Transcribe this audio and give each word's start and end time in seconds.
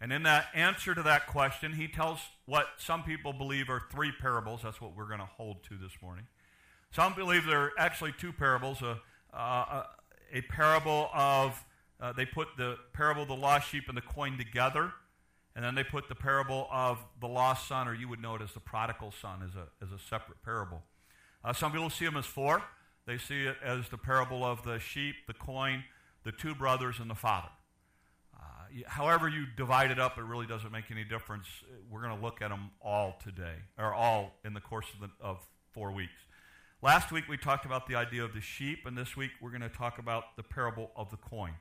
And 0.00 0.12
in 0.12 0.24
that 0.24 0.48
answer 0.54 0.94
to 0.94 1.02
that 1.04 1.26
question, 1.26 1.72
he 1.72 1.88
tells 1.88 2.18
what 2.44 2.66
some 2.76 3.02
people 3.02 3.32
believe 3.32 3.70
are 3.70 3.82
three 3.90 4.12
parables. 4.12 4.60
That's 4.62 4.80
what 4.80 4.94
we're 4.94 5.08
going 5.08 5.20
to 5.20 5.26
hold 5.26 5.62
to 5.64 5.76
this 5.76 5.92
morning. 6.02 6.26
Some 6.90 7.14
believe 7.14 7.46
there 7.46 7.60
are 7.60 7.72
actually 7.78 8.12
two 8.18 8.32
parables 8.32 8.82
a, 8.82 9.00
uh, 9.32 9.84
a, 10.32 10.40
parable 10.42 11.10
of, 11.14 11.62
uh, 12.00 12.12
they 12.12 12.26
put 12.26 12.48
the 12.56 12.76
parable 12.92 13.22
of 13.22 13.28
the 13.28 13.36
lost 13.36 13.70
sheep 13.70 13.84
and 13.88 13.96
the 13.96 14.02
coin 14.02 14.36
together, 14.36 14.92
and 15.54 15.64
then 15.64 15.74
they 15.74 15.84
put 15.84 16.08
the 16.08 16.14
parable 16.14 16.68
of 16.70 16.98
the 17.20 17.26
lost 17.26 17.66
son, 17.66 17.88
or 17.88 17.94
you 17.94 18.08
would 18.08 18.20
know 18.20 18.34
it 18.34 18.42
as 18.42 18.52
the 18.52 18.60
prodigal 18.60 19.12
son, 19.20 19.42
as 19.42 19.54
a, 19.56 19.84
as 19.84 19.92
a 19.92 20.02
separate 20.02 20.42
parable. 20.44 20.82
Uh, 21.42 21.52
some 21.52 21.72
people 21.72 21.90
see 21.90 22.04
them 22.04 22.16
as 22.16 22.26
four. 22.26 22.62
They 23.06 23.18
see 23.18 23.44
it 23.44 23.56
as 23.64 23.88
the 23.88 23.98
parable 23.98 24.44
of 24.44 24.62
the 24.64 24.78
sheep, 24.78 25.14
the 25.26 25.34
coin, 25.34 25.84
the 26.24 26.32
two 26.32 26.54
brothers, 26.54 26.98
and 26.98 27.08
the 27.08 27.14
father. 27.14 27.48
However 28.86 29.28
you 29.28 29.46
divide 29.56 29.90
it 29.90 29.98
up, 29.98 30.18
it 30.18 30.24
really 30.24 30.46
doesn't 30.46 30.72
make 30.72 30.90
any 30.90 31.04
difference. 31.04 31.46
We're 31.90 32.02
going 32.02 32.16
to 32.16 32.22
look 32.22 32.42
at 32.42 32.50
them 32.50 32.70
all 32.80 33.18
today, 33.22 33.56
or 33.78 33.94
all 33.94 34.34
in 34.44 34.54
the 34.54 34.60
course 34.60 34.86
of, 34.94 35.00
the, 35.00 35.24
of 35.24 35.38
four 35.72 35.92
weeks. 35.92 36.12
Last 36.82 37.10
week 37.10 37.24
we 37.28 37.36
talked 37.36 37.64
about 37.64 37.86
the 37.86 37.94
idea 37.94 38.24
of 38.24 38.34
the 38.34 38.40
sheep, 38.40 38.86
and 38.86 38.96
this 38.96 39.16
week 39.16 39.30
we're 39.40 39.50
going 39.50 39.62
to 39.62 39.68
talk 39.68 39.98
about 39.98 40.36
the 40.36 40.42
parable 40.42 40.90
of 40.94 41.10
the 41.10 41.16
coin. 41.16 41.52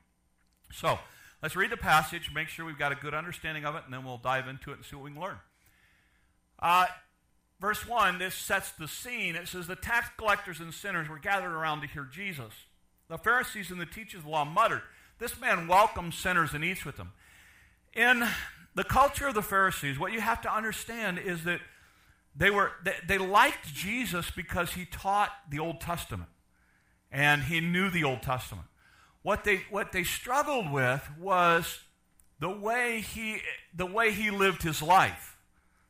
So 0.71 0.99
let's 1.41 1.55
read 1.55 1.71
the 1.71 1.77
passage, 1.77 2.31
make 2.33 2.47
sure 2.47 2.65
we've 2.65 2.77
got 2.77 2.91
a 2.91 2.95
good 2.95 3.13
understanding 3.13 3.65
of 3.65 3.75
it, 3.75 3.83
and 3.85 3.93
then 3.93 4.03
we'll 4.03 4.17
dive 4.17 4.47
into 4.47 4.71
it 4.71 4.77
and 4.77 4.85
see 4.85 4.95
what 4.95 5.05
we 5.05 5.11
can 5.11 5.21
learn. 5.21 5.37
Uh, 6.59 6.87
verse 7.59 7.87
1, 7.87 8.19
this 8.19 8.35
sets 8.35 8.71
the 8.71 8.87
scene. 8.87 9.35
It 9.35 9.47
says, 9.47 9.67
The 9.67 9.75
tax 9.75 10.09
collectors 10.17 10.59
and 10.59 10.73
sinners 10.73 11.07
were 11.07 11.19
gathered 11.19 11.53
around 11.53 11.81
to 11.81 11.87
hear 11.87 12.07
Jesus. 12.11 12.53
The 13.07 13.17
Pharisees 13.17 13.71
and 13.71 13.79
the 13.79 13.85
teachers 13.85 14.19
of 14.19 14.25
the 14.25 14.31
law 14.31 14.45
muttered, 14.45 14.81
This 15.17 15.39
man 15.39 15.67
welcomes 15.67 16.15
sinners 16.15 16.53
and 16.53 16.63
eats 16.63 16.85
with 16.85 16.97
them. 16.97 17.13
In 17.93 18.27
the 18.73 18.83
culture 18.83 19.27
of 19.27 19.33
the 19.33 19.41
Pharisees, 19.41 19.97
what 19.97 20.11
you 20.11 20.21
have 20.21 20.41
to 20.41 20.53
understand 20.53 21.19
is 21.19 21.43
that 21.45 21.61
they, 22.35 22.49
were, 22.49 22.73
they, 22.83 22.95
they 23.07 23.17
liked 23.17 23.73
Jesus 23.73 24.29
because 24.29 24.73
he 24.73 24.85
taught 24.85 25.31
the 25.49 25.59
Old 25.59 25.79
Testament 25.79 26.29
and 27.11 27.43
he 27.43 27.61
knew 27.61 27.89
the 27.89 28.03
Old 28.03 28.21
Testament. 28.21 28.67
What 29.21 29.45
they, 29.45 29.61
what 29.69 29.93
they 29.93 30.03
struggled 30.03 30.71
with 30.71 31.09
was 31.17 31.79
the 32.39 32.49
way, 32.49 32.99
he, 32.99 33.39
the 33.73 33.85
way 33.85 34.11
he 34.11 34.29
lived 34.29 34.63
his 34.63 34.81
life. 34.81 35.37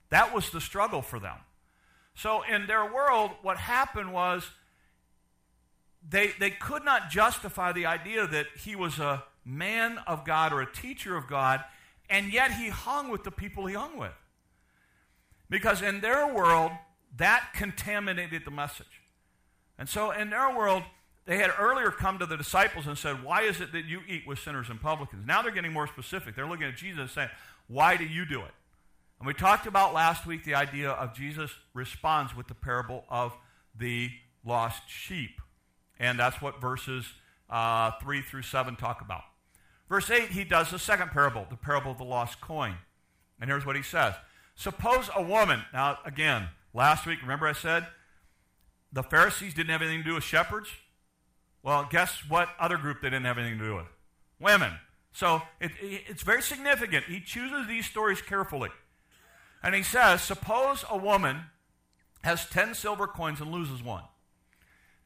That 0.10 0.34
was 0.34 0.52
the 0.52 0.62
struggle 0.62 1.02
for 1.02 1.20
them. 1.20 1.38
So, 2.14 2.44
in 2.44 2.68
their 2.68 2.86
world, 2.86 3.32
what 3.42 3.58
happened 3.58 4.14
was 4.14 4.50
they, 6.08 6.32
they 6.40 6.52
could 6.52 6.84
not 6.84 7.10
justify 7.10 7.72
the 7.72 7.86
idea 7.86 8.28
that 8.28 8.48
he 8.58 8.76
was 8.76 9.00
a 9.00 9.24
man 9.44 10.00
of 10.08 10.26
God 10.26 10.54
or 10.54 10.62
a 10.62 10.72
teacher 10.72 11.16
of 11.16 11.28
God, 11.28 11.64
and 12.10 12.32
yet 12.32 12.52
he 12.52 12.70
hung 12.70 13.10
with 13.10 13.24
the 13.24 13.32
people 13.32 13.66
he 13.66 13.76
hung 13.76 13.98
with. 13.98 14.12
Because 15.50 15.82
in 15.82 16.02
their 16.02 16.34
world, 16.34 16.72
that 17.18 17.50
contaminated 17.54 18.44
the 18.46 18.52
message. 18.52 19.02
And 19.78 19.88
so 19.88 20.12
in 20.12 20.30
their 20.30 20.56
world, 20.56 20.84
they 21.26 21.38
had 21.38 21.52
earlier 21.58 21.92
come 21.92 22.20
to 22.20 22.26
the 22.26 22.38
disciples 22.38 22.88
and 22.88 22.98
said, 22.98 23.24
Why 23.24 23.42
is 23.42 23.60
it 23.62 23.72
that 23.72 23.86
you 23.86 24.02
eat 24.08 24.28
with 24.28 24.40
sinners 24.40 24.70
and 24.70 24.82
publicans? 24.82 25.26
Now 25.26 25.42
they're 25.42 25.52
getting 25.52 25.74
more 25.74 25.88
specific. 25.88 26.36
They're 26.36 26.48
looking 26.48 26.68
at 26.68 26.76
Jesus 26.76 27.00
and 27.00 27.10
saying, 27.10 27.30
Why 27.68 27.98
do 27.98 28.06
you 28.06 28.26
do 28.26 28.42
it? 28.42 28.52
And 29.20 29.28
we 29.28 29.34
talked 29.34 29.66
about 29.66 29.94
last 29.94 30.26
week 30.26 30.44
the 30.44 30.56
idea 30.56 30.92
of 30.92 31.16
Jesus 31.16 31.52
responds 31.74 32.36
with 32.36 32.48
the 32.48 32.54
parable 32.54 33.06
of 33.10 33.36
the 33.78 34.12
lost 34.46 34.84
sheep. 34.88 35.42
And 36.00 36.20
that's 36.20 36.42
what 36.42 36.60
verses 36.60 37.06
uh, 37.50 37.92
3 38.02 38.22
through 38.22 38.42
7 38.42 38.76
talk 38.76 39.02
about. 39.02 39.24
Verse 39.88 40.10
8, 40.10 40.30
he 40.30 40.44
does 40.44 40.72
the 40.72 40.80
second 40.80 41.12
parable, 41.12 41.46
the 41.50 41.56
parable 41.56 41.92
of 41.92 41.98
the 41.98 42.04
lost 42.04 42.42
coin. 42.42 42.76
And 43.40 43.50
here's 43.50 43.66
what 43.66 43.76
he 43.76 43.82
says 43.82 44.16
Suppose 44.56 45.10
a 45.16 45.22
woman, 45.22 45.64
now 45.74 46.00
again, 46.06 46.50
last 46.74 47.06
week, 47.06 47.22
remember 47.22 47.48
I 47.48 47.54
said 47.54 47.88
the 48.92 49.04
Pharisees 49.04 49.54
didn't 49.54 49.70
have 49.70 49.82
anything 49.82 50.00
to 50.00 50.10
do 50.10 50.16
with 50.16 50.24
shepherds? 50.24 50.70
Well, 51.62 51.88
guess 51.90 52.24
what 52.28 52.50
other 52.60 52.78
group 52.78 53.02
they 53.02 53.10
didn't 53.10 53.26
have 53.26 53.38
anything 53.38 53.60
to 53.60 53.66
do 53.66 53.76
with? 53.76 53.88
Women. 54.40 54.72
So 55.12 55.42
it, 55.60 55.72
it's 55.82 56.24
very 56.24 56.42
significant. 56.42 57.06
He 57.06 57.20
chooses 57.20 57.68
these 57.68 57.86
stories 57.86 58.22
carefully. 58.22 58.70
And 59.64 59.74
he 59.74 59.84
says, 59.84 60.22
Suppose 60.22 60.86
a 60.90 60.98
woman 60.98 61.46
has 62.24 62.48
10 62.50 62.76
silver 62.76 63.08
coins 63.08 63.42
and 63.42 63.52
loses 63.52 63.84
one. 63.84 64.04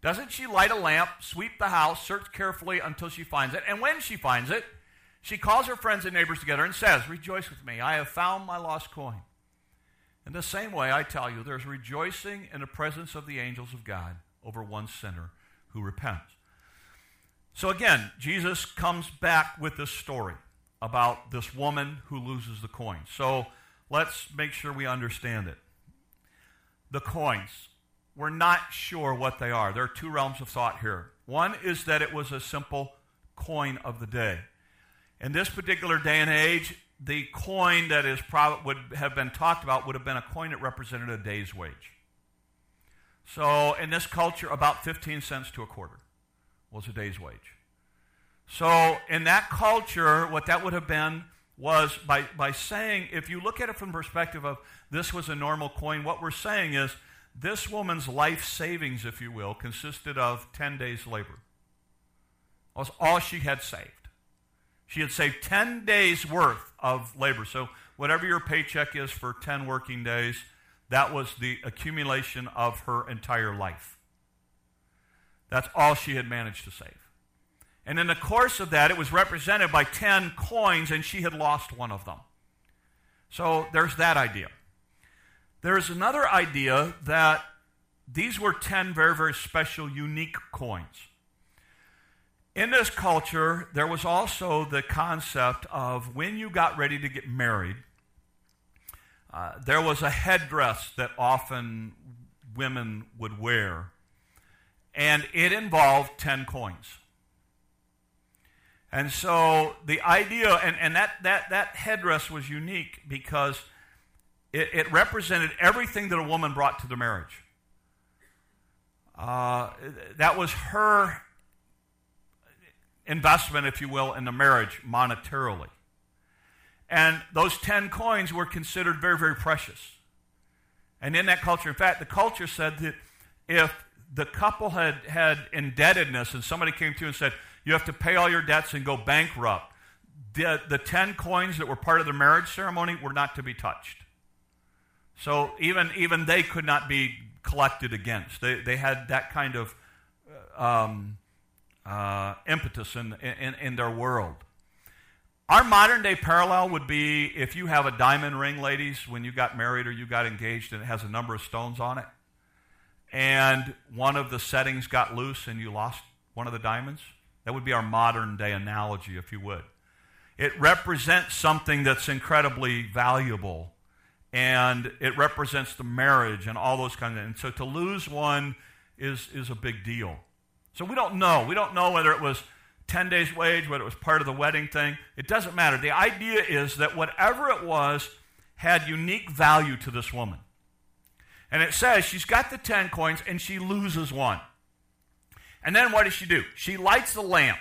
Doesn't 0.01 0.31
she 0.31 0.47
light 0.47 0.71
a 0.71 0.75
lamp, 0.75 1.09
sweep 1.19 1.59
the 1.59 1.67
house, 1.67 2.05
search 2.05 2.31
carefully 2.31 2.79
until 2.79 3.09
she 3.09 3.23
finds 3.23 3.53
it? 3.53 3.63
And 3.67 3.81
when 3.81 3.99
she 3.99 4.15
finds 4.15 4.49
it, 4.49 4.63
she 5.21 5.37
calls 5.37 5.67
her 5.67 5.75
friends 5.75 6.05
and 6.05 6.13
neighbors 6.13 6.39
together 6.39 6.63
and 6.63 6.73
says, 6.73 7.09
Rejoice 7.09 7.49
with 7.49 7.65
me, 7.65 7.81
I 7.81 7.95
have 7.95 8.07
found 8.07 8.45
my 8.45 8.57
lost 8.57 8.91
coin. 8.91 9.21
In 10.25 10.33
the 10.33 10.41
same 10.41 10.71
way, 10.71 10.91
I 10.91 11.03
tell 11.03 11.29
you, 11.29 11.43
there's 11.43 11.65
rejoicing 11.65 12.47
in 12.53 12.61
the 12.61 12.67
presence 12.67 13.15
of 13.15 13.25
the 13.25 13.39
angels 13.39 13.73
of 13.73 13.83
God 13.83 14.17
over 14.43 14.63
one 14.63 14.87
sinner 14.87 15.31
who 15.69 15.81
repents. 15.81 16.31
So 17.53 17.69
again, 17.69 18.11
Jesus 18.19 18.63
comes 18.63 19.09
back 19.09 19.59
with 19.59 19.75
this 19.75 19.91
story 19.91 20.35
about 20.81 21.31
this 21.31 21.53
woman 21.53 21.97
who 22.05 22.19
loses 22.19 22.61
the 22.61 22.67
coin. 22.67 22.99
So 23.11 23.47
let's 23.89 24.27
make 24.35 24.51
sure 24.51 24.71
we 24.71 24.85
understand 24.85 25.47
it. 25.47 25.57
The 26.91 26.99
coins, 26.99 27.68
we're 28.15 28.29
not 28.29 28.59
sure 28.71 29.13
what 29.13 29.39
they 29.39 29.51
are. 29.51 29.73
There 29.73 29.83
are 29.83 29.87
two 29.87 30.09
realms 30.09 30.41
of 30.41 30.49
thought 30.49 30.79
here. 30.79 31.11
One 31.25 31.55
is 31.63 31.85
that 31.85 32.01
it 32.01 32.13
was 32.13 32.31
a 32.31 32.39
simple 32.39 32.91
coin 33.35 33.77
of 33.83 33.99
the 33.99 34.07
day. 34.07 34.39
In 35.21 35.31
this 35.31 35.49
particular 35.49 35.97
day 35.99 36.19
and 36.19 36.29
age, 36.29 36.75
the 36.99 37.25
coin 37.33 37.87
that 37.89 38.05
is 38.05 38.19
prob- 38.21 38.65
would 38.65 38.77
have 38.95 39.15
been 39.15 39.29
talked 39.29 39.63
about 39.63 39.85
would 39.85 39.95
have 39.95 40.03
been 40.03 40.17
a 40.17 40.25
coin 40.33 40.49
that 40.51 40.61
represented 40.61 41.09
a 41.09 41.17
day's 41.17 41.55
wage. 41.55 41.93
So 43.25 43.73
in 43.75 43.89
this 43.89 44.07
culture, 44.07 44.47
about 44.47 44.83
15 44.83 45.21
cents 45.21 45.51
to 45.51 45.61
a 45.61 45.67
quarter 45.67 45.99
was 46.71 46.87
a 46.87 46.91
day's 46.91 47.19
wage. 47.19 47.55
So 48.47 48.97
in 49.07 49.25
that 49.25 49.49
culture, 49.49 50.25
what 50.27 50.47
that 50.47 50.63
would 50.63 50.73
have 50.73 50.87
been 50.87 51.25
was 51.57 51.97
by, 52.07 52.25
by 52.35 52.51
saying, 52.51 53.09
if 53.11 53.29
you 53.29 53.39
look 53.39 53.61
at 53.61 53.69
it 53.69 53.75
from 53.75 53.89
the 53.89 53.93
perspective 53.93 54.45
of 54.45 54.57
this 54.89 55.13
was 55.13 55.29
a 55.29 55.35
normal 55.35 55.69
coin, 55.69 56.03
what 56.03 56.21
we're 56.21 56.31
saying 56.31 56.73
is 56.73 56.95
this 57.41 57.69
woman's 57.69 58.07
life 58.07 58.43
savings, 58.43 59.05
if 59.05 59.21
you 59.21 59.31
will, 59.31 59.53
consisted 59.53 60.17
of 60.17 60.47
10 60.53 60.77
days' 60.77 61.07
labor. 61.07 61.39
That 62.75 62.79
was 62.79 62.91
all 62.99 63.19
she 63.19 63.39
had 63.39 63.61
saved. 63.61 63.91
She 64.87 65.01
had 65.01 65.11
saved 65.11 65.43
10 65.43 65.85
days' 65.85 66.29
worth 66.29 66.73
of 66.79 67.17
labor. 67.19 67.45
So, 67.45 67.69
whatever 67.95 68.25
your 68.25 68.39
paycheck 68.39 68.95
is 68.95 69.11
for 69.11 69.35
10 69.41 69.67
working 69.67 70.03
days, 70.03 70.37
that 70.89 71.13
was 71.13 71.35
the 71.39 71.59
accumulation 71.63 72.47
of 72.49 72.81
her 72.81 73.07
entire 73.07 73.55
life. 73.55 73.97
That's 75.49 75.67
all 75.75 75.93
she 75.95 76.15
had 76.15 76.27
managed 76.27 76.65
to 76.65 76.71
save. 76.71 76.97
And 77.85 77.99
in 77.99 78.07
the 78.07 78.15
course 78.15 78.59
of 78.59 78.71
that, 78.71 78.91
it 78.91 78.97
was 78.97 79.11
represented 79.11 79.71
by 79.71 79.83
10 79.83 80.33
coins, 80.35 80.91
and 80.91 81.05
she 81.05 81.21
had 81.21 81.33
lost 81.33 81.75
one 81.75 81.91
of 81.91 82.05
them. 82.05 82.19
So, 83.29 83.67
there's 83.71 83.95
that 83.97 84.17
idea. 84.17 84.49
There's 85.61 85.89
another 85.89 86.27
idea 86.27 86.93
that 87.03 87.43
these 88.11 88.39
were 88.39 88.53
10 88.53 88.93
very, 88.93 89.15
very 89.15 89.33
special, 89.33 89.89
unique 89.89 90.37
coins. 90.51 91.07
In 92.55 92.71
this 92.71 92.89
culture, 92.89 93.67
there 93.73 93.87
was 93.87 94.05
also 94.05 94.65
the 94.65 94.81
concept 94.81 95.65
of 95.71 96.15
when 96.15 96.37
you 96.37 96.49
got 96.49 96.77
ready 96.77 96.97
to 96.99 97.09
get 97.09 97.27
married, 97.27 97.77
uh, 99.31 99.53
there 99.63 99.81
was 99.81 100.01
a 100.01 100.09
headdress 100.09 100.91
that 100.97 101.11
often 101.17 101.93
women 102.55 103.05
would 103.17 103.39
wear, 103.39 103.91
and 104.95 105.27
it 105.33 105.51
involved 105.51 106.17
10 106.17 106.45
coins. 106.45 106.97
And 108.91 109.11
so 109.11 109.75
the 109.85 110.01
idea, 110.01 110.55
and, 110.55 110.75
and 110.79 110.95
that, 110.95 111.21
that, 111.21 111.49
that 111.51 111.75
headdress 111.75 112.31
was 112.31 112.49
unique 112.49 113.01
because 113.07 113.61
it, 114.51 114.69
it 114.73 114.91
represented 114.91 115.51
everything 115.59 116.09
that 116.09 116.17
a 116.17 116.23
woman 116.23 116.53
brought 116.53 116.79
to 116.79 116.87
the 116.87 116.97
marriage. 116.97 117.43
Uh, 119.17 119.71
that 120.17 120.37
was 120.37 120.51
her 120.51 121.21
investment, 123.05 123.67
if 123.67 123.81
you 123.81 123.89
will, 123.89 124.13
in 124.13 124.23
the 124.23 124.31
marriage 124.31 124.81
monetarily. 124.87 125.67
And 126.89 127.21
those 127.33 127.57
10 127.57 127.89
coins 127.89 128.33
were 128.33 128.45
considered 128.45 128.99
very, 129.01 129.17
very 129.17 129.35
precious. 129.35 129.91
And 131.01 131.15
in 131.15 131.25
that 131.27 131.41
culture, 131.41 131.69
in 131.69 131.75
fact, 131.75 131.99
the 131.99 132.05
culture 132.05 132.47
said 132.47 132.79
that 132.79 132.95
if 133.47 133.73
the 134.13 134.25
couple 134.25 134.71
had 134.71 134.95
had 135.07 135.37
indebtedness 135.53 136.33
and 136.33 136.43
somebody 136.43 136.71
came 136.71 136.93
to 136.95 137.01
you 137.01 137.07
and 137.07 137.15
said, 137.15 137.33
you 137.63 137.73
have 137.73 137.85
to 137.85 137.93
pay 137.93 138.15
all 138.15 138.29
your 138.29 138.41
debts 138.41 138.73
and 138.73 138.83
go 138.83 138.97
bankrupt, 138.97 139.71
the, 140.33 140.61
the 140.69 140.77
10 140.77 141.13
coins 141.13 141.57
that 141.57 141.67
were 141.67 141.75
part 141.75 141.99
of 141.99 142.07
the 142.07 142.13
marriage 142.13 142.47
ceremony 142.47 142.97
were 143.01 143.13
not 143.13 143.35
to 143.35 143.43
be 143.43 143.53
touched. 143.53 143.98
So 145.21 145.51
even, 145.59 145.89
even 145.97 146.25
they 146.25 146.43
could 146.43 146.65
not 146.65 146.87
be 146.87 147.15
collected 147.43 147.93
against. 147.93 148.41
They, 148.41 148.61
they 148.61 148.77
had 148.77 149.07
that 149.09 149.31
kind 149.31 149.55
of 149.55 149.75
um, 150.57 151.17
uh, 151.85 152.35
impetus 152.47 152.95
in, 152.95 153.15
in, 153.21 153.55
in 153.55 153.75
their 153.75 153.89
world. 153.89 154.35
Our 155.49 155.63
modern 155.63 156.03
day 156.03 156.15
parallel 156.15 156.69
would 156.69 156.85
be 156.85 157.25
if 157.25 157.55
you 157.55 157.65
have 157.65 157.87
a 157.87 157.91
diamond 157.91 158.39
ring, 158.39 158.61
ladies, 158.61 159.07
when 159.07 159.23
you 159.23 159.31
got 159.31 159.57
married 159.57 159.87
or 159.87 159.91
you 159.91 160.05
got 160.05 160.27
engaged 160.27 160.73
and 160.73 160.81
it 160.83 160.85
has 160.85 161.03
a 161.03 161.09
number 161.09 161.33
of 161.33 161.41
stones 161.41 161.79
on 161.79 161.97
it, 161.97 162.05
and 163.11 163.73
one 163.93 164.15
of 164.15 164.29
the 164.29 164.37
settings 164.37 164.85
got 164.85 165.15
loose 165.15 165.47
and 165.47 165.59
you 165.59 165.71
lost 165.71 166.03
one 166.35 166.45
of 166.45 166.53
the 166.53 166.59
diamonds. 166.59 167.01
That 167.45 167.53
would 167.53 167.65
be 167.65 167.73
our 167.73 167.81
modern 167.81 168.37
day 168.37 168.51
analogy, 168.51 169.17
if 169.17 169.31
you 169.31 169.39
would. 169.39 169.63
It 170.37 170.57
represents 170.59 171.35
something 171.35 171.83
that's 171.83 172.07
incredibly 172.07 172.83
valuable 172.83 173.71
and 174.31 174.91
it 174.99 175.17
represents 175.17 175.73
the 175.75 175.83
marriage 175.83 176.47
and 176.47 176.57
all 176.57 176.77
those 176.77 176.95
kinds 176.95 177.17
of 177.17 177.23
things. 177.23 177.43
and 177.43 177.55
so 177.55 177.63
to 177.63 177.65
lose 177.65 178.07
one 178.07 178.55
is 178.97 179.27
is 179.33 179.49
a 179.49 179.55
big 179.55 179.83
deal. 179.83 180.17
So 180.73 180.85
we 180.85 180.95
don't 180.95 181.15
know. 181.15 181.45
We 181.47 181.55
don't 181.55 181.73
know 181.73 181.91
whether 181.91 182.11
it 182.11 182.21
was 182.21 182.41
10 182.87 183.09
days 183.09 183.35
wage 183.35 183.69
whether 183.69 183.83
it 183.83 183.85
was 183.85 183.95
part 183.95 184.21
of 184.21 184.25
the 184.25 184.33
wedding 184.33 184.67
thing. 184.67 184.97
It 185.17 185.27
doesn't 185.27 185.55
matter. 185.55 185.77
The 185.77 185.91
idea 185.91 186.43
is 186.47 186.77
that 186.77 186.95
whatever 186.95 187.49
it 187.49 187.63
was 187.63 188.09
had 188.55 188.87
unique 188.87 189.29
value 189.29 189.77
to 189.77 189.91
this 189.91 190.11
woman. 190.13 190.39
And 191.51 191.63
it 191.63 191.73
says 191.73 192.05
she's 192.05 192.25
got 192.25 192.49
the 192.49 192.57
10 192.57 192.89
coins 192.89 193.23
and 193.27 193.39
she 193.39 193.57
loses 193.57 194.11
one. 194.11 194.39
And 195.63 195.75
then 195.75 195.91
what 195.91 196.03
does 196.03 196.13
she 196.13 196.25
do? 196.25 196.43
She 196.55 196.77
lights 196.77 197.13
the 197.13 197.21
lamp 197.21 197.57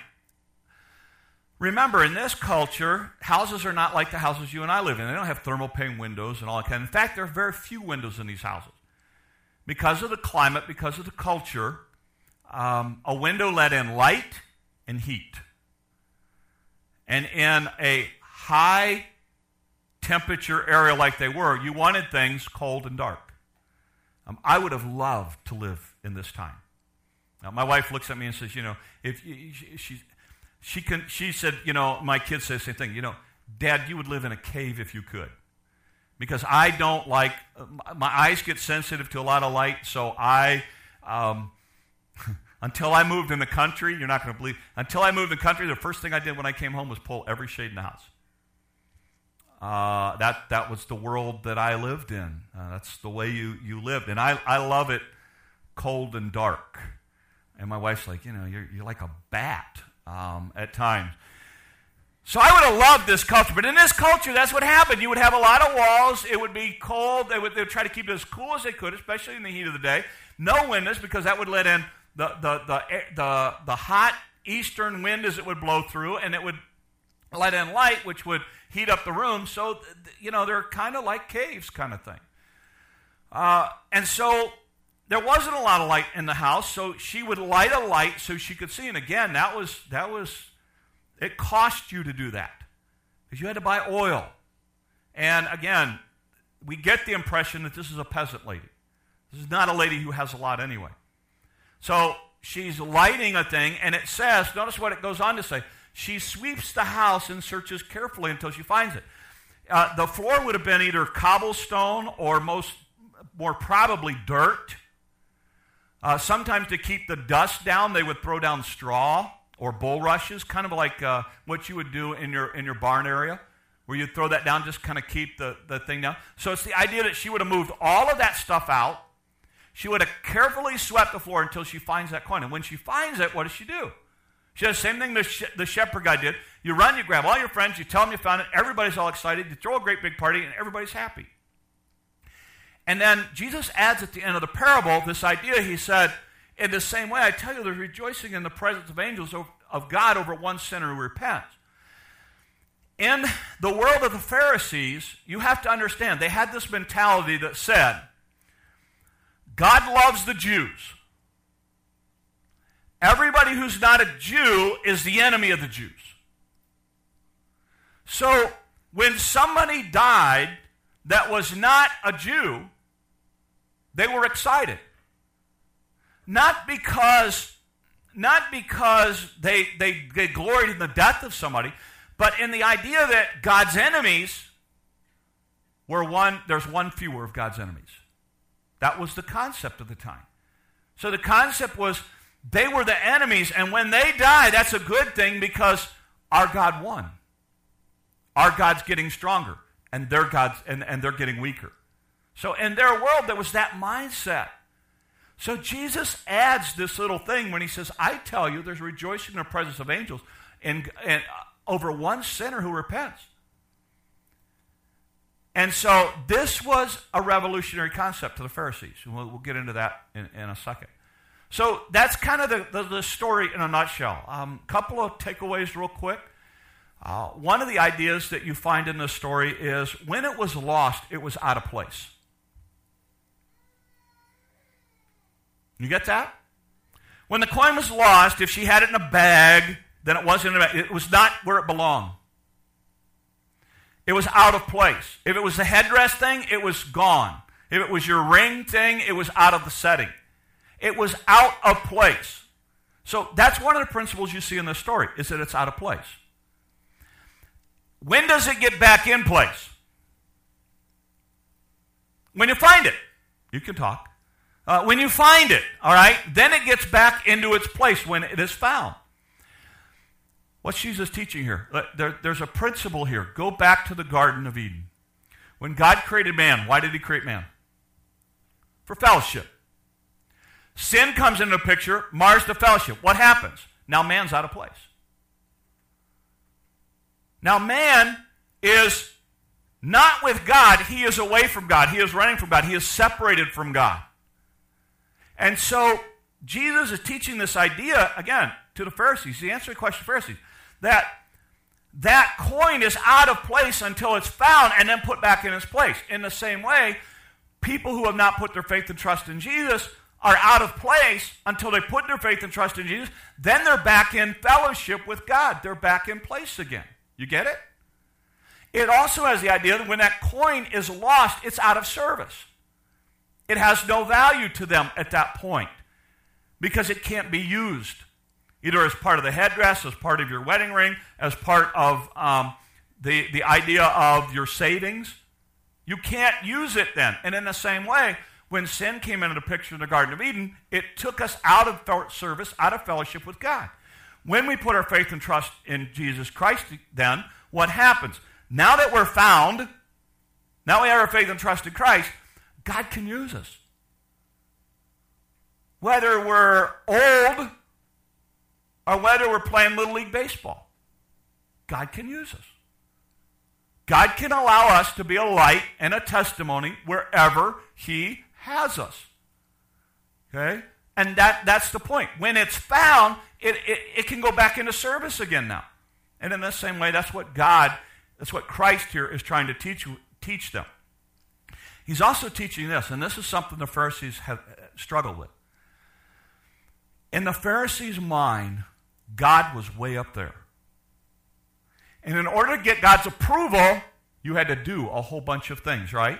Remember, 1.59 2.03
in 2.03 2.13
this 2.13 2.33
culture, 2.33 3.11
houses 3.19 3.65
are 3.65 3.73
not 3.73 3.93
like 3.93 4.11
the 4.11 4.17
houses 4.17 4.53
you 4.53 4.63
and 4.63 4.71
I 4.71 4.79
live 4.79 4.97
in. 4.99 5.07
They 5.07 5.13
don't 5.13 5.25
have 5.25 5.39
thermal 5.39 5.67
pane 5.67 5.97
windows 5.97 6.39
and 6.39 6.49
all 6.49 6.57
that 6.57 6.69
kind. 6.69 6.81
In 6.81 6.87
fact, 6.87 7.15
there 7.15 7.25
are 7.25 7.27
very 7.27 7.51
few 7.51 7.81
windows 7.81 8.17
in 8.17 8.27
these 8.27 8.41
houses. 8.41 8.71
Because 9.65 10.01
of 10.01 10.09
the 10.09 10.17
climate, 10.17 10.63
because 10.67 10.97
of 10.97 11.05
the 11.05 11.11
culture, 11.11 11.79
um, 12.51 13.01
a 13.03 13.13
window 13.13 13.51
let 13.51 13.73
in 13.73 13.95
light 13.95 14.41
and 14.87 15.01
heat. 15.01 15.35
And 17.07 17.25
in 17.25 17.69
a 17.79 18.09
high 18.21 19.07
temperature 20.01 20.67
area 20.67 20.95
like 20.95 21.17
they 21.17 21.27
were, 21.27 21.61
you 21.61 21.73
wanted 21.73 22.09
things 22.09 22.47
cold 22.47 22.85
and 22.85 22.97
dark. 22.97 23.33
Um, 24.25 24.37
I 24.45 24.59
would 24.59 24.71
have 24.71 24.85
loved 24.85 25.45
to 25.47 25.55
live 25.55 25.93
in 26.05 26.13
this 26.13 26.31
time. 26.31 26.55
Now, 27.43 27.51
my 27.51 27.63
wife 27.63 27.91
looks 27.91 28.09
at 28.09 28.17
me 28.17 28.27
and 28.27 28.35
says, 28.35 28.55
you 28.55 28.61
know, 28.61 28.77
if 29.03 29.25
you, 29.25 29.51
she, 29.77 30.01
she, 30.61 30.81
can, 30.81 31.05
she 31.07 31.31
said, 31.31 31.55
you 31.65 31.73
know, 31.73 31.99
my 32.01 32.19
kids 32.19 32.45
say 32.45 32.55
the 32.55 32.59
same 32.59 32.75
thing. 32.75 32.93
You 32.93 33.01
know, 33.01 33.15
Dad, 33.57 33.87
you 33.87 33.97
would 33.97 34.07
live 34.07 34.25
in 34.25 34.31
a 34.31 34.37
cave 34.37 34.79
if 34.79 34.93
you 34.93 35.01
could. 35.01 35.29
Because 36.17 36.43
I 36.47 36.71
don't 36.71 37.07
like, 37.07 37.31
my 37.95 38.11
eyes 38.13 38.41
get 38.41 38.59
sensitive 38.59 39.09
to 39.11 39.19
a 39.19 39.21
lot 39.21 39.41
of 39.41 39.53
light, 39.53 39.77
so 39.85 40.13
I, 40.17 40.65
um, 41.07 41.51
until 42.61 42.93
I 42.93 43.03
moved 43.03 43.31
in 43.31 43.39
the 43.39 43.45
country, 43.45 43.95
you're 43.97 44.07
not 44.07 44.23
going 44.23 44.35
to 44.35 44.37
believe, 44.37 44.57
until 44.75 45.01
I 45.01 45.11
moved 45.11 45.31
in 45.31 45.37
the 45.37 45.41
country, 45.41 45.65
the 45.67 45.77
first 45.77 46.01
thing 46.01 46.11
I 46.11 46.19
did 46.19 46.35
when 46.35 46.45
I 46.45 46.51
came 46.51 46.73
home 46.73 46.89
was 46.89 46.99
pull 46.99 47.23
every 47.25 47.47
shade 47.47 47.69
in 47.69 47.75
the 47.75 47.83
house. 47.83 48.03
Uh, 49.61 50.17
that, 50.17 50.49
that 50.49 50.69
was 50.69 50.85
the 50.85 50.95
world 50.95 51.43
that 51.43 51.57
I 51.57 51.81
lived 51.81 52.11
in. 52.11 52.41
Uh, 52.57 52.71
that's 52.71 52.97
the 52.97 53.09
way 53.09 53.29
you, 53.29 53.55
you 53.63 53.81
lived. 53.81 54.09
And 54.09 54.19
I, 54.19 54.39
I 54.45 54.57
love 54.57 54.89
it 54.89 55.01
cold 55.75 56.15
and 56.15 56.31
dark. 56.31 56.79
And 57.57 57.69
my 57.69 57.77
wife's 57.77 58.07
like, 58.07 58.25
you 58.25 58.33
know, 58.33 58.45
you're, 58.45 58.67
you're 58.73 58.85
like 58.85 59.01
a 59.01 59.09
bat 59.31 59.81
um, 60.07 60.51
at 60.55 60.73
times. 60.73 61.13
So 62.23 62.39
I 62.39 62.51
would 62.53 62.63
have 62.63 62.77
loved 62.77 63.07
this 63.07 63.23
culture, 63.23 63.53
but 63.55 63.65
in 63.65 63.73
this 63.73 63.91
culture, 63.91 64.33
that's 64.33 64.53
what 64.53 64.61
happened. 64.61 65.01
You 65.01 65.09
would 65.09 65.17
have 65.17 65.33
a 65.33 65.39
lot 65.39 65.63
of 65.63 65.75
walls. 65.75 66.25
It 66.29 66.39
would 66.39 66.53
be 66.53 66.77
cold. 66.79 67.29
They 67.29 67.39
would, 67.39 67.55
they 67.55 67.61
would 67.61 67.71
try 67.71 67.81
to 67.81 67.89
keep 67.89 68.07
it 68.07 68.13
as 68.13 68.23
cool 68.23 68.53
as 68.53 68.61
they 68.61 68.71
could, 68.71 68.93
especially 68.93 69.35
in 69.35 69.41
the 69.41 69.49
heat 69.49 69.65
of 69.65 69.73
the 69.73 69.79
day. 69.79 70.03
No 70.37 70.69
windows 70.69 70.99
because 70.99 71.23
that 71.23 71.39
would 71.39 71.49
let 71.49 71.65
in 71.65 71.83
the, 72.15 72.27
the, 72.39 72.61
the, 72.67 72.83
the, 73.15 73.53
the 73.65 73.75
hot 73.75 74.13
eastern 74.45 75.01
wind 75.01 75.25
as 75.25 75.39
it 75.39 75.45
would 75.45 75.59
blow 75.59 75.81
through, 75.81 76.17
and 76.17 76.35
it 76.35 76.43
would 76.43 76.59
let 77.35 77.55
in 77.55 77.73
light, 77.73 78.05
which 78.05 78.27
would 78.27 78.41
heat 78.69 78.89
up 78.89 79.05
the 79.05 79.11
room. 79.11 79.47
So, 79.47 79.79
you 80.19 80.29
know, 80.29 80.45
they're 80.45 80.63
kind 80.63 80.95
of 80.95 81.03
like 81.03 81.29
caves 81.29 81.71
kind 81.71 81.93
of 81.93 82.01
thing. 82.03 82.19
Uh, 83.31 83.69
and 83.91 84.07
so 84.07 84.51
there 85.09 85.19
wasn't 85.19 85.55
a 85.55 85.61
lot 85.61 85.81
of 85.81 85.89
light 85.89 86.05
in 86.15 86.25
the 86.25 86.35
house, 86.35 86.69
so 86.69 86.93
she 86.97 87.23
would 87.23 87.39
light 87.39 87.71
a 87.71 87.79
light 87.79 88.19
so 88.19 88.37
she 88.37 88.55
could 88.55 88.71
see. 88.71 88.87
And 88.87 88.95
again, 88.95 89.33
that 89.33 89.55
was 89.55 89.81
that 89.89 90.11
was 90.11 90.45
it 91.19 91.35
cost 91.35 91.91
you 91.91 92.03
to 92.03 92.13
do 92.13 92.31
that 92.31 92.51
because 93.25 93.41
you 93.41 93.47
had 93.47 93.55
to 93.55 93.61
buy 93.61 93.85
oil. 93.89 94.25
And 95.15 95.47
again, 95.51 95.99
we 96.65 96.75
get 96.75 97.05
the 97.05 97.13
impression 97.13 97.63
that 97.63 97.75
this 97.75 97.91
is 97.91 97.97
a 97.97 98.05
peasant 98.05 98.45
lady. 98.47 98.69
This 99.31 99.41
is 99.41 99.49
not 99.49 99.69
a 99.69 99.73
lady 99.73 99.99
who 99.99 100.11
has 100.11 100.33
a 100.33 100.37
lot 100.37 100.59
anyway. 100.59 100.89
So 101.81 102.15
she's 102.41 102.79
lighting 102.79 103.35
a 103.35 103.43
thing, 103.43 103.75
and 103.81 103.95
it 103.95 104.07
says, 104.07 104.47
notice 104.55 104.79
what 104.79 104.91
it 104.91 105.01
goes 105.01 105.19
on 105.19 105.35
to 105.35 105.43
say. 105.43 105.63
She 105.93 106.19
sweeps 106.19 106.71
the 106.73 106.83
house 106.83 107.29
and 107.29 107.43
searches 107.43 107.83
carefully 107.83 108.31
until 108.31 108.51
she 108.51 108.63
finds 108.63 108.95
it. 108.95 109.03
Uh, 109.69 109.95
the 109.95 110.07
floor 110.07 110.43
would 110.45 110.55
have 110.55 110.63
been 110.63 110.81
either 110.81 111.05
cobblestone 111.05 112.09
or 112.17 112.39
most 112.39 112.73
more 113.37 113.53
probably 113.53 114.15
dirt. 114.25 114.75
Uh, 116.01 116.17
sometimes 116.17 116.67
to 116.67 116.77
keep 116.77 117.07
the 117.07 117.15
dust 117.15 117.65
down, 117.65 117.93
they 117.93 118.03
would 118.03 118.21
throw 118.21 118.39
down 118.39 118.63
straw 118.63 119.31
or 119.57 119.71
bulrushes, 119.71 120.43
kind 120.43 120.65
of 120.65 120.71
like 120.71 121.03
uh, 121.03 121.23
what 121.45 121.67
you 121.67 121.75
would 121.75 121.91
do 121.91 122.13
in 122.13 122.31
your, 122.31 122.55
in 122.55 122.63
your 122.63 122.73
barn 122.73 123.05
area, 123.05 123.39
where 123.85 123.97
you'd 123.97 124.15
throw 124.15 124.27
that 124.29 124.45
down, 124.45 124.63
just 124.63 124.81
kind 124.81 124.97
of 124.97 125.05
keep 125.07 125.37
the, 125.37 125.57
the 125.67 125.79
thing 125.79 125.99
down. 125.99 126.15
So 126.37 126.53
it's 126.53 126.63
the 126.63 126.73
idea 126.73 127.03
that 127.03 127.15
she 127.15 127.29
would 127.29 127.41
have 127.41 127.49
moved 127.49 127.71
all 127.81 128.09
of 128.09 128.17
that 128.19 128.37
stuff 128.37 128.69
out. 128.69 129.01
She 129.73 129.87
would 129.87 130.01
have 130.01 130.09
carefully 130.23 130.77
swept 130.77 131.11
the 131.11 131.19
floor 131.19 131.41
until 131.41 131.63
she 131.63 131.79
finds 131.79 132.11
that 132.11 132.23
coin. 132.23 132.43
And 132.43 132.51
when 132.51 132.61
she 132.61 132.75
finds 132.75 133.19
it, 133.19 133.35
what 133.35 133.43
does 133.43 133.51
she 133.51 133.65
do? 133.65 133.91
She 134.53 134.65
does 134.65 134.75
the 134.77 134.81
same 134.81 134.99
thing 134.99 135.13
the, 135.13 135.23
sh- 135.23 135.43
the 135.57 135.65
shepherd 135.65 136.03
guy 136.03 136.17
did. 136.17 136.35
You 136.63 136.75
run, 136.75 136.97
you 136.97 137.03
grab 137.03 137.25
all 137.25 137.37
your 137.37 137.47
friends, 137.47 137.77
you 137.77 137.85
tell 137.85 138.03
them 138.03 138.11
you 138.11 138.17
found 138.17 138.41
it, 138.41 138.47
everybody's 138.53 138.97
all 138.97 139.07
excited, 139.07 139.47
you 139.49 139.55
throw 139.55 139.77
a 139.77 139.79
great 139.79 140.01
big 140.01 140.17
party, 140.17 140.43
and 140.43 140.53
everybody's 140.59 140.91
happy. 140.91 141.27
And 142.89 142.99
then 142.99 143.23
Jesus 143.35 143.69
adds 143.75 144.01
at 144.01 144.13
the 144.13 144.23
end 144.23 144.33
of 144.33 144.41
the 144.41 144.47
parable 144.47 145.03
this 145.05 145.23
idea. 145.23 145.61
He 145.61 145.77
said, 145.77 146.11
In 146.57 146.71
the 146.71 146.81
same 146.81 147.11
way, 147.11 147.21
I 147.21 147.29
tell 147.29 147.53
you, 147.53 147.63
there's 147.63 147.77
rejoicing 147.77 148.33
in 148.33 148.41
the 148.41 148.49
presence 148.49 148.89
of 148.89 148.97
angels 148.97 149.31
of 149.71 149.89
God 149.89 150.17
over 150.17 150.33
one 150.33 150.57
sinner 150.57 150.95
who 150.95 150.99
repents. 150.99 151.53
In 152.97 153.25
the 153.61 153.71
world 153.71 154.01
of 154.01 154.11
the 154.11 154.17
Pharisees, 154.17 155.17
you 155.27 155.37
have 155.37 155.61
to 155.61 155.69
understand, 155.69 156.19
they 156.19 156.29
had 156.29 156.51
this 156.51 156.71
mentality 156.71 157.37
that 157.37 157.57
said, 157.57 158.01
God 159.55 159.87
loves 159.93 160.25
the 160.25 160.33
Jews. 160.33 160.79
Everybody 163.03 163.53
who's 163.53 163.79
not 163.79 164.01
a 164.01 164.09
Jew 164.17 164.77
is 164.83 165.03
the 165.03 165.21
enemy 165.21 165.51
of 165.51 165.61
the 165.61 165.67
Jews. 165.67 165.91
So 168.07 168.51
when 168.91 169.19
somebody 169.19 169.83
died 169.83 170.57
that 171.05 171.29
was 171.29 171.55
not 171.55 171.91
a 172.03 172.13
Jew, 172.13 172.65
they 173.93 174.07
were 174.07 174.25
excited. 174.25 174.79
Not 176.25 176.67
because, 176.67 177.55
not 178.13 178.43
because 178.51 179.31
they, 179.39 179.67
they, 179.79 180.03
they 180.13 180.27
gloried 180.27 180.69
in 180.69 180.79
the 180.79 180.87
death 180.87 181.23
of 181.23 181.33
somebody, 181.33 181.73
but 182.17 182.39
in 182.39 182.51
the 182.51 182.63
idea 182.63 183.07
that 183.07 183.41
God's 183.41 183.75
enemies 183.75 184.47
were 185.87 186.03
one, 186.03 186.39
there's 186.47 186.67
one 186.67 186.91
fewer 186.91 187.23
of 187.23 187.33
God's 187.33 187.59
enemies. 187.59 187.89
That 188.79 188.99
was 188.99 189.15
the 189.15 189.23
concept 189.23 189.81
of 189.81 189.87
the 189.87 189.95
time. 189.95 190.23
So 190.95 191.09
the 191.09 191.17
concept 191.17 191.77
was 191.77 192.01
they 192.49 192.67
were 192.67 192.85
the 192.85 193.05
enemies, 193.05 193.51
and 193.51 193.71
when 193.71 193.89
they 193.89 194.13
die, 194.17 194.49
that's 194.51 194.73
a 194.73 194.79
good 194.79 195.15
thing 195.15 195.39
because 195.39 195.87
our 196.31 196.47
God 196.53 196.83
won. 196.83 197.09
Our 198.35 198.55
God's 198.55 198.83
getting 198.83 199.09
stronger, 199.09 199.57
and 199.91 200.09
their 200.09 200.25
God's 200.25 200.59
and, 200.67 200.83
and 200.83 201.01
they're 201.01 201.11
getting 201.11 201.41
weaker. 201.41 201.73
So 202.39 202.53
in 202.53 202.75
their 202.75 202.93
world, 202.93 203.25
there 203.27 203.35
was 203.35 203.51
that 203.51 203.71
mindset. 203.71 204.47
So 205.37 205.57
Jesus 205.57 206.23
adds 206.25 206.73
this 206.73 206.97
little 206.97 207.17
thing 207.17 207.51
when 207.51 207.61
he 207.61 207.67
says, 207.67 207.91
I 207.99 208.15
tell 208.19 208.49
you, 208.49 208.61
there's 208.61 208.79
rejoicing 208.79 209.33
in 209.33 209.39
the 209.39 209.43
presence 209.43 209.79
of 209.81 209.89
angels 209.89 210.21
and, 210.61 210.89
and 211.05 211.21
uh, 211.21 211.71
over 211.71 211.91
one 211.91 212.23
sinner 212.23 212.61
who 212.61 212.71
repents. 212.71 213.21
And 215.53 215.73
so 215.73 216.11
this 216.27 216.63
was 216.63 216.99
a 217.13 217.21
revolutionary 217.21 217.89
concept 217.89 218.37
to 218.37 218.43
the 218.43 218.49
Pharisees. 218.49 218.95
And 219.03 219.13
we'll, 219.13 219.27
we'll 219.27 219.39
get 219.39 219.57
into 219.57 219.73
that 219.73 220.03
in, 220.15 220.29
in, 220.33 220.49
a 220.49 220.55
second. 220.55 220.87
So 221.49 221.81
that's 221.91 222.15
kind 222.15 222.39
of 222.39 222.49
the, 222.49 222.67
the, 222.71 222.83
the 222.83 223.03
story 223.03 223.49
in 223.53 223.59
a 223.59 223.67
nutshell. 223.67 224.23
A 224.29 224.39
um, 224.39 224.61
couple 224.67 225.01
of 225.01 225.17
takeaways, 225.17 225.75
real 225.75 225.89
quick. 225.89 226.19
Uh, 227.03 227.27
one 227.29 227.61
of 227.61 227.67
the 227.67 227.79
ideas 227.79 228.29
that 228.29 228.45
you 228.45 228.53
find 228.53 228.87
in 228.87 228.97
this 228.97 229.11
story 229.11 229.51
is 229.51 229.91
when 230.07 230.23
it 230.23 230.37
was 230.37 230.55
lost, 230.55 231.03
it 231.09 231.21
was 231.21 231.37
out 231.41 231.57
of 231.57 231.65
place. 231.65 232.11
You 235.79 235.87
get 235.87 236.05
that? 236.05 236.35
When 237.27 237.41
the 237.41 237.47
coin 237.47 237.75
was 237.75 237.89
lost, 237.89 238.41
if 238.41 238.49
she 238.49 238.65
had 238.65 238.83
it 238.83 238.89
in 238.89 238.95
a 238.95 239.09
bag, 239.11 239.77
then 240.03 240.17
it 240.17 240.25
wasn't 240.25 240.55
a 240.55 240.59
bag. 240.59 240.75
It 240.75 240.91
was 240.91 241.11
not 241.11 241.31
where 241.43 241.57
it 241.57 241.67
belonged. 241.67 242.11
It 244.05 244.13
was 244.13 244.27
out 244.33 244.55
of 244.55 244.65
place. 244.67 245.17
If 245.25 245.37
it 245.37 245.43
was 245.43 245.55
the 245.55 245.63
headdress 245.63 246.15
thing, 246.15 246.45
it 246.51 246.63
was 246.63 246.83
gone. 246.83 247.41
If 247.69 247.79
it 247.81 247.91
was 247.91 248.07
your 248.07 248.23
ring 248.23 248.65
thing, 248.65 249.01
it 249.07 249.11
was 249.11 249.29
out 249.35 249.53
of 249.53 249.63
the 249.63 249.69
setting. 249.69 250.09
It 250.79 250.97
was 250.97 251.13
out 251.27 251.53
of 251.63 251.77
place. 251.83 252.41
So 253.03 253.29
that's 253.35 253.61
one 253.61 253.75
of 253.75 253.85
the 253.85 253.91
principles 253.91 254.33
you 254.33 254.41
see 254.41 254.57
in 254.57 254.65
this 254.65 254.79
story, 254.79 255.07
is 255.17 255.27
that 255.29 255.39
it's 255.39 255.53
out 255.53 255.67
of 255.67 255.77
place. 255.77 255.99
when 257.99 258.27
does 258.27 258.47
it 258.47 258.59
get 258.59 258.79
back 258.79 259.07
in 259.07 259.23
place? 259.23 259.69
When 262.33 262.49
you 262.49 262.55
find 262.55 262.85
it. 262.85 262.95
You 263.51 263.59
can 263.61 263.75
talk. 263.75 264.08
Uh, 264.69 264.83
when 264.83 264.99
you 264.99 265.09
find 265.09 265.49
it, 265.49 265.63
all 265.81 265.95
right, 265.95 266.15
then 266.31 266.53
it 266.53 266.63
gets 266.63 266.85
back 266.85 267.27
into 267.27 267.55
its 267.55 267.65
place 267.65 268.05
when 268.05 268.21
it 268.23 268.39
is 268.39 268.51
found. 268.51 268.93
What's 270.61 270.79
Jesus 270.79 271.09
teaching 271.09 271.43
here? 271.43 271.67
There, 271.97 272.19
there's 272.21 272.39
a 272.39 272.45
principle 272.45 273.05
here. 273.05 273.29
Go 273.33 273.49
back 273.49 273.87
to 273.87 273.95
the 273.95 274.03
Garden 274.03 274.45
of 274.45 274.59
Eden. 274.59 274.83
When 275.57 275.73
God 275.73 275.97
created 276.05 276.35
man, 276.35 276.67
why 276.67 276.81
did 276.81 276.91
he 276.91 276.99
create 276.99 277.25
man? 277.25 277.45
For 278.85 278.95
fellowship. 278.95 279.47
Sin 280.75 281.13
comes 281.13 281.41
into 281.41 281.57
the 281.57 281.63
picture, 281.63 282.05
mars 282.11 282.45
the 282.45 282.53
fellowship. 282.53 283.01
What 283.01 283.15
happens? 283.15 283.61
Now 283.87 284.03
man's 284.03 284.33
out 284.33 284.45
of 284.45 284.51
place. 284.51 284.69
Now 287.41 287.57
man 287.57 288.17
is 288.61 289.09
not 289.81 290.21
with 290.21 290.45
God, 290.45 290.81
he 290.81 291.05
is 291.05 291.17
away 291.17 291.47
from 291.47 291.67
God. 291.67 291.89
He 291.89 291.97
is 291.97 292.13
running 292.13 292.37
from 292.37 292.49
God. 292.49 292.65
He 292.65 292.75
is 292.75 292.87
separated 292.87 293.47
from 293.47 293.73
God. 293.73 294.03
And 295.39 295.57
so 295.57 295.99
Jesus 296.45 296.91
is 296.91 296.99
teaching 296.99 297.37
this 297.37 297.55
idea 297.55 298.11
again 298.15 298.51
to 298.75 298.85
the 298.85 298.91
Pharisees. 298.91 299.39
He 299.39 299.49
answering 299.49 299.75
the 299.75 299.79
question 299.79 300.01
the 300.01 300.05
Pharisees 300.05 300.37
that 300.81 301.05
that 301.95 302.35
coin 302.39 302.83
is 302.83 302.97
out 303.05 303.29
of 303.29 303.37
place 303.43 303.81
until 303.81 304.15
it's 304.15 304.27
found 304.27 304.73
and 304.77 304.87
then 304.87 304.99
put 304.99 305.21
back 305.21 305.43
in 305.43 305.53
its 305.53 305.65
place. 305.65 305.97
In 306.09 306.21
the 306.21 306.29
same 306.29 306.61
way, 306.61 306.97
people 307.61 307.91
who 307.91 308.05
have 308.05 308.15
not 308.15 308.37
put 308.37 308.53
their 308.53 308.63
faith 308.63 308.89
and 308.89 308.99
trust 308.99 309.27
in 309.27 309.39
Jesus 309.39 309.89
are 310.21 310.37
out 310.41 310.61
of 310.61 310.75
place 310.75 311.31
until 311.45 311.71
they 311.71 311.79
put 311.79 312.05
their 312.07 312.17
faith 312.17 312.43
and 312.43 312.51
trust 312.51 312.77
in 312.77 312.85
Jesus. 312.85 313.09
Then 313.39 313.63
they're 313.63 313.77
back 313.77 314.13
in 314.13 314.35
fellowship 314.35 315.07
with 315.07 315.25
God. 315.25 315.59
They're 315.63 315.75
back 315.75 316.07
in 316.07 316.19
place 316.19 316.59
again. 316.59 316.83
You 317.17 317.25
get 317.25 317.47
it? 317.47 317.57
It 318.71 318.89
also 318.89 319.25
has 319.25 319.41
the 319.41 319.49
idea 319.49 319.77
that 319.77 319.87
when 319.87 319.99
that 319.99 320.21
coin 320.21 320.67
is 320.71 320.89
lost, 320.89 321.43
it's 321.43 321.57
out 321.59 321.77
of 321.77 321.87
service. 321.87 322.45
It 323.49 323.57
has 323.57 323.85
no 323.87 324.05
value 324.05 324.47
to 324.49 324.65
them 324.65 324.91
at 324.95 325.11
that 325.11 325.35
point 325.35 325.69
because 326.61 326.89
it 326.89 327.03
can't 327.03 327.31
be 327.31 327.39
used 327.39 327.97
either 328.63 328.85
as 328.85 328.93
part 328.93 329.17
of 329.17 329.25
the 329.25 329.31
headdress, 329.31 329.85
as 329.85 329.95
part 329.95 330.21
of 330.21 330.29
your 330.29 330.43
wedding 330.43 330.71
ring, 330.71 330.95
as 331.17 331.33
part 331.33 331.69
of 331.73 332.09
um, 332.15 332.53
the, 333.01 333.25
the 333.31 333.43
idea 333.43 333.83
of 333.83 334.33
your 334.33 334.45
savings. 334.45 335.15
You 335.85 335.97
can't 335.97 336.35
use 336.45 336.75
it 336.75 336.89
then. 336.95 337.17
And 337.23 337.33
in 337.33 337.45
the 337.45 337.53
same 337.53 337.85
way, 337.85 338.17
when 338.49 338.67
sin 338.67 338.99
came 338.99 339.23
into 339.23 339.35
the 339.35 339.41
picture 339.41 339.75
in 339.75 339.81
the 339.81 339.87
Garden 339.87 340.13
of 340.13 340.21
Eden, 340.21 340.55
it 340.71 340.83
took 340.97 341.21
us 341.21 341.37
out 341.43 341.67
of 341.67 342.11
service, 342.11 342.53
out 342.59 342.73
of 342.73 342.83
fellowship 342.83 343.25
with 343.25 343.39
God. 343.39 343.69
When 344.25 344.45
we 344.45 344.57
put 344.57 344.75
our 344.75 344.83
faith 344.83 345.11
and 345.11 345.21
trust 345.21 345.53
in 345.65 345.89
Jesus 345.93 346.29
Christ, 346.29 346.65
then 346.93 347.23
what 347.51 347.69
happens? 347.69 348.19
Now 348.49 348.75
that 348.75 348.91
we're 348.91 349.05
found, 349.05 349.69
now 350.65 350.81
we 350.81 350.89
have 350.89 350.99
our 350.99 351.07
faith 351.07 351.29
and 351.29 351.39
trust 351.39 351.65
in 351.65 351.73
Christ, 351.73 352.09
God 352.69 352.91
can 352.91 353.07
use 353.07 353.33
us. 353.33 353.57
Whether 355.79 356.23
we're 356.23 356.69
old 356.87 357.49
or 358.85 358.97
whether 358.99 359.27
we're 359.27 359.39
playing 359.39 359.75
Little 359.75 359.95
League 359.95 360.11
Baseball. 360.11 360.69
God 361.65 361.91
can 361.91 362.07
use 362.07 362.31
us. 362.35 362.45
God 363.87 364.09
can 364.17 364.31
allow 364.31 364.67
us 364.67 364.93
to 364.93 365.03
be 365.03 365.15
a 365.15 365.23
light 365.23 365.63
and 365.79 365.95
a 365.95 365.99
testimony 365.99 366.75
wherever 366.85 367.55
He 367.73 368.19
has 368.41 368.77
us. 368.77 369.07
Okay? 370.31 370.63
And 370.95 371.15
that, 371.15 371.47
that's 371.47 371.71
the 371.71 371.79
point. 371.79 372.11
When 372.19 372.37
it's 372.37 372.55
found, 372.55 373.15
it, 373.39 373.55
it, 373.65 373.79
it 373.97 374.05
can 374.05 374.21
go 374.21 374.31
back 374.31 374.59
into 374.59 374.73
service 374.73 375.19
again 375.19 375.47
now. 375.47 375.63
And 376.21 376.33
in 376.33 376.41
the 376.41 376.51
same 376.51 376.77
way, 376.77 376.91
that's 376.91 377.15
what 377.15 377.33
God, 377.33 377.75
that's 378.19 378.31
what 378.31 378.45
Christ 378.45 378.89
here 378.91 379.07
is 379.07 379.23
trying 379.23 379.47
to 379.47 379.55
teach, 379.55 379.87
teach 380.21 380.51
them. 380.51 380.65
He's 381.89 382.01
also 382.01 382.29
teaching 382.29 382.69
this, 382.69 382.91
and 382.91 383.01
this 383.01 383.17
is 383.17 383.25
something 383.25 383.57
the 383.57 383.65
Pharisees 383.65 384.19
have 384.19 384.37
uh, 384.37 384.65
struggled 384.75 385.17
with. 385.17 385.31
In 387.11 387.23
the 387.23 387.33
Pharisees' 387.33 387.99
mind, 387.99 388.63
God 389.15 389.55
was 389.55 389.75
way 389.75 389.97
up 389.97 390.13
there. 390.13 390.35
And 392.03 392.15
in 392.15 392.27
order 392.27 392.55
to 392.55 392.61
get 392.61 392.79
God's 392.79 393.07
approval, 393.07 393.81
you 394.21 394.35
had 394.35 394.49
to 394.49 394.55
do 394.55 394.87
a 394.87 395.01
whole 395.01 395.19
bunch 395.19 395.49
of 395.49 395.61
things, 395.61 395.91
right? 395.91 396.19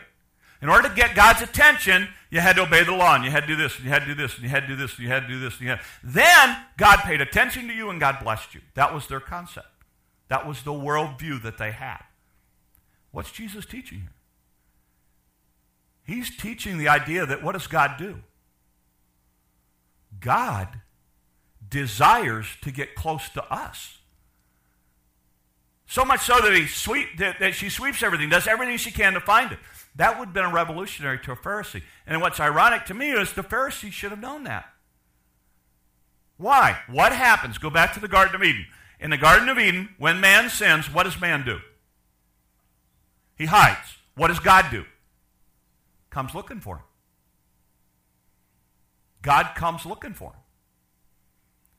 In 0.60 0.70
order 0.70 0.90
to 0.90 0.96
get 0.96 1.14
God's 1.14 1.44
attention, 1.44 2.08
you 2.32 2.40
had 2.40 2.56
to 2.56 2.64
obey 2.64 2.84
the 2.84 2.96
law, 2.96 3.14
and 3.14 3.24
you 3.24 3.30
had 3.30 3.42
to 3.42 3.48
do 3.48 3.56
this, 3.56 3.76
and 3.76 3.86
you 3.86 3.92
had 3.92 4.00
to 4.00 4.08
do 4.08 4.16
this, 4.16 4.34
and 4.34 4.44
you 4.46 4.50
had 4.50 4.62
to 4.62 4.68
do 4.70 4.76
this, 4.76 4.96
and 4.96 5.02
you 5.02 5.10
had 5.10 5.22
to 5.22 5.28
do 5.28 5.40
this, 5.40 5.54
and 5.54 5.62
you 5.62 5.70
had. 5.70 5.82
Then 6.04 6.58
God 6.78 6.98
paid 7.04 7.22
attention 7.22 7.68
to 7.68 7.76
you, 7.76 7.92
and 7.92 8.00
God 8.00 8.18
blessed 8.24 8.56
you. 8.56 8.62
That 8.74 8.92
was 8.92 9.06
their 9.06 9.20
concept. 9.20 9.68
That 10.30 10.48
was 10.48 10.64
the 10.64 10.72
worldview 10.72 11.44
that 11.44 11.60
they 11.60 11.74
had. 11.74 12.02
What's 13.12 13.32
Jesus 13.32 13.68
teaching 13.68 14.00
here? 14.00 14.10
He's 16.10 16.36
teaching 16.36 16.80
the 16.80 16.88
idea 16.88 17.24
that 17.28 17.44
what 17.44 17.52
does 17.52 17.68
God 17.68 17.98
do? 18.00 18.18
God 20.20 20.68
desires 21.70 22.48
to 22.64 22.72
get 22.72 22.96
close 22.96 23.30
to 23.30 23.44
us. 23.54 24.00
So 25.86 26.04
much 26.04 26.22
so 26.22 26.42
that, 26.42 26.52
he 26.52 26.66
sweep, 26.66 27.20
that, 27.20 27.40
that 27.40 27.54
she 27.54 27.70
sweeps 27.70 28.02
everything, 28.02 28.28
does 28.28 28.48
everything 28.48 28.78
she 28.78 28.90
can 28.90 29.14
to 29.14 29.20
find 29.20 29.52
it. 29.52 29.60
That 29.98 30.18
would 30.18 30.30
have 30.30 30.34
been 30.34 30.46
a 30.46 30.52
revolutionary 30.52 31.20
to 31.20 31.32
a 31.32 31.36
Pharisee. 31.36 31.84
And 32.08 32.20
what's 32.22 32.40
ironic 32.40 32.86
to 32.86 32.96
me 32.96 33.12
is 33.12 33.34
the 33.34 33.44
Pharisee 33.44 33.92
should 33.92 34.10
have 34.10 34.20
known 34.20 34.46
that. 34.46 34.66
Why? 36.38 36.80
What 36.88 37.12
happens? 37.12 37.60
Go 37.60 37.70
back 37.70 37.94
to 37.94 38.00
the 38.00 38.08
Garden 38.08 38.34
of 38.34 38.44
Eden. 38.44 38.66
In 39.00 39.12
the 39.12 39.18
Garden 39.18 39.48
of 39.48 39.60
Eden, 39.60 39.90
when 40.00 40.20
man 40.20 40.50
sins, 40.50 40.92
what 40.92 41.04
does 41.04 41.22
man 41.22 41.46
do? 41.46 41.60
He 43.36 43.46
hides. 43.46 43.98
What 44.16 44.30
does 44.30 44.40
God 44.40 44.66
do? 44.72 44.86
Comes 46.10 46.34
looking 46.34 46.60
for 46.60 46.78
him. 46.78 46.84
God 49.22 49.54
comes 49.56 49.86
looking 49.86 50.14
for 50.14 50.32
him. 50.32 50.40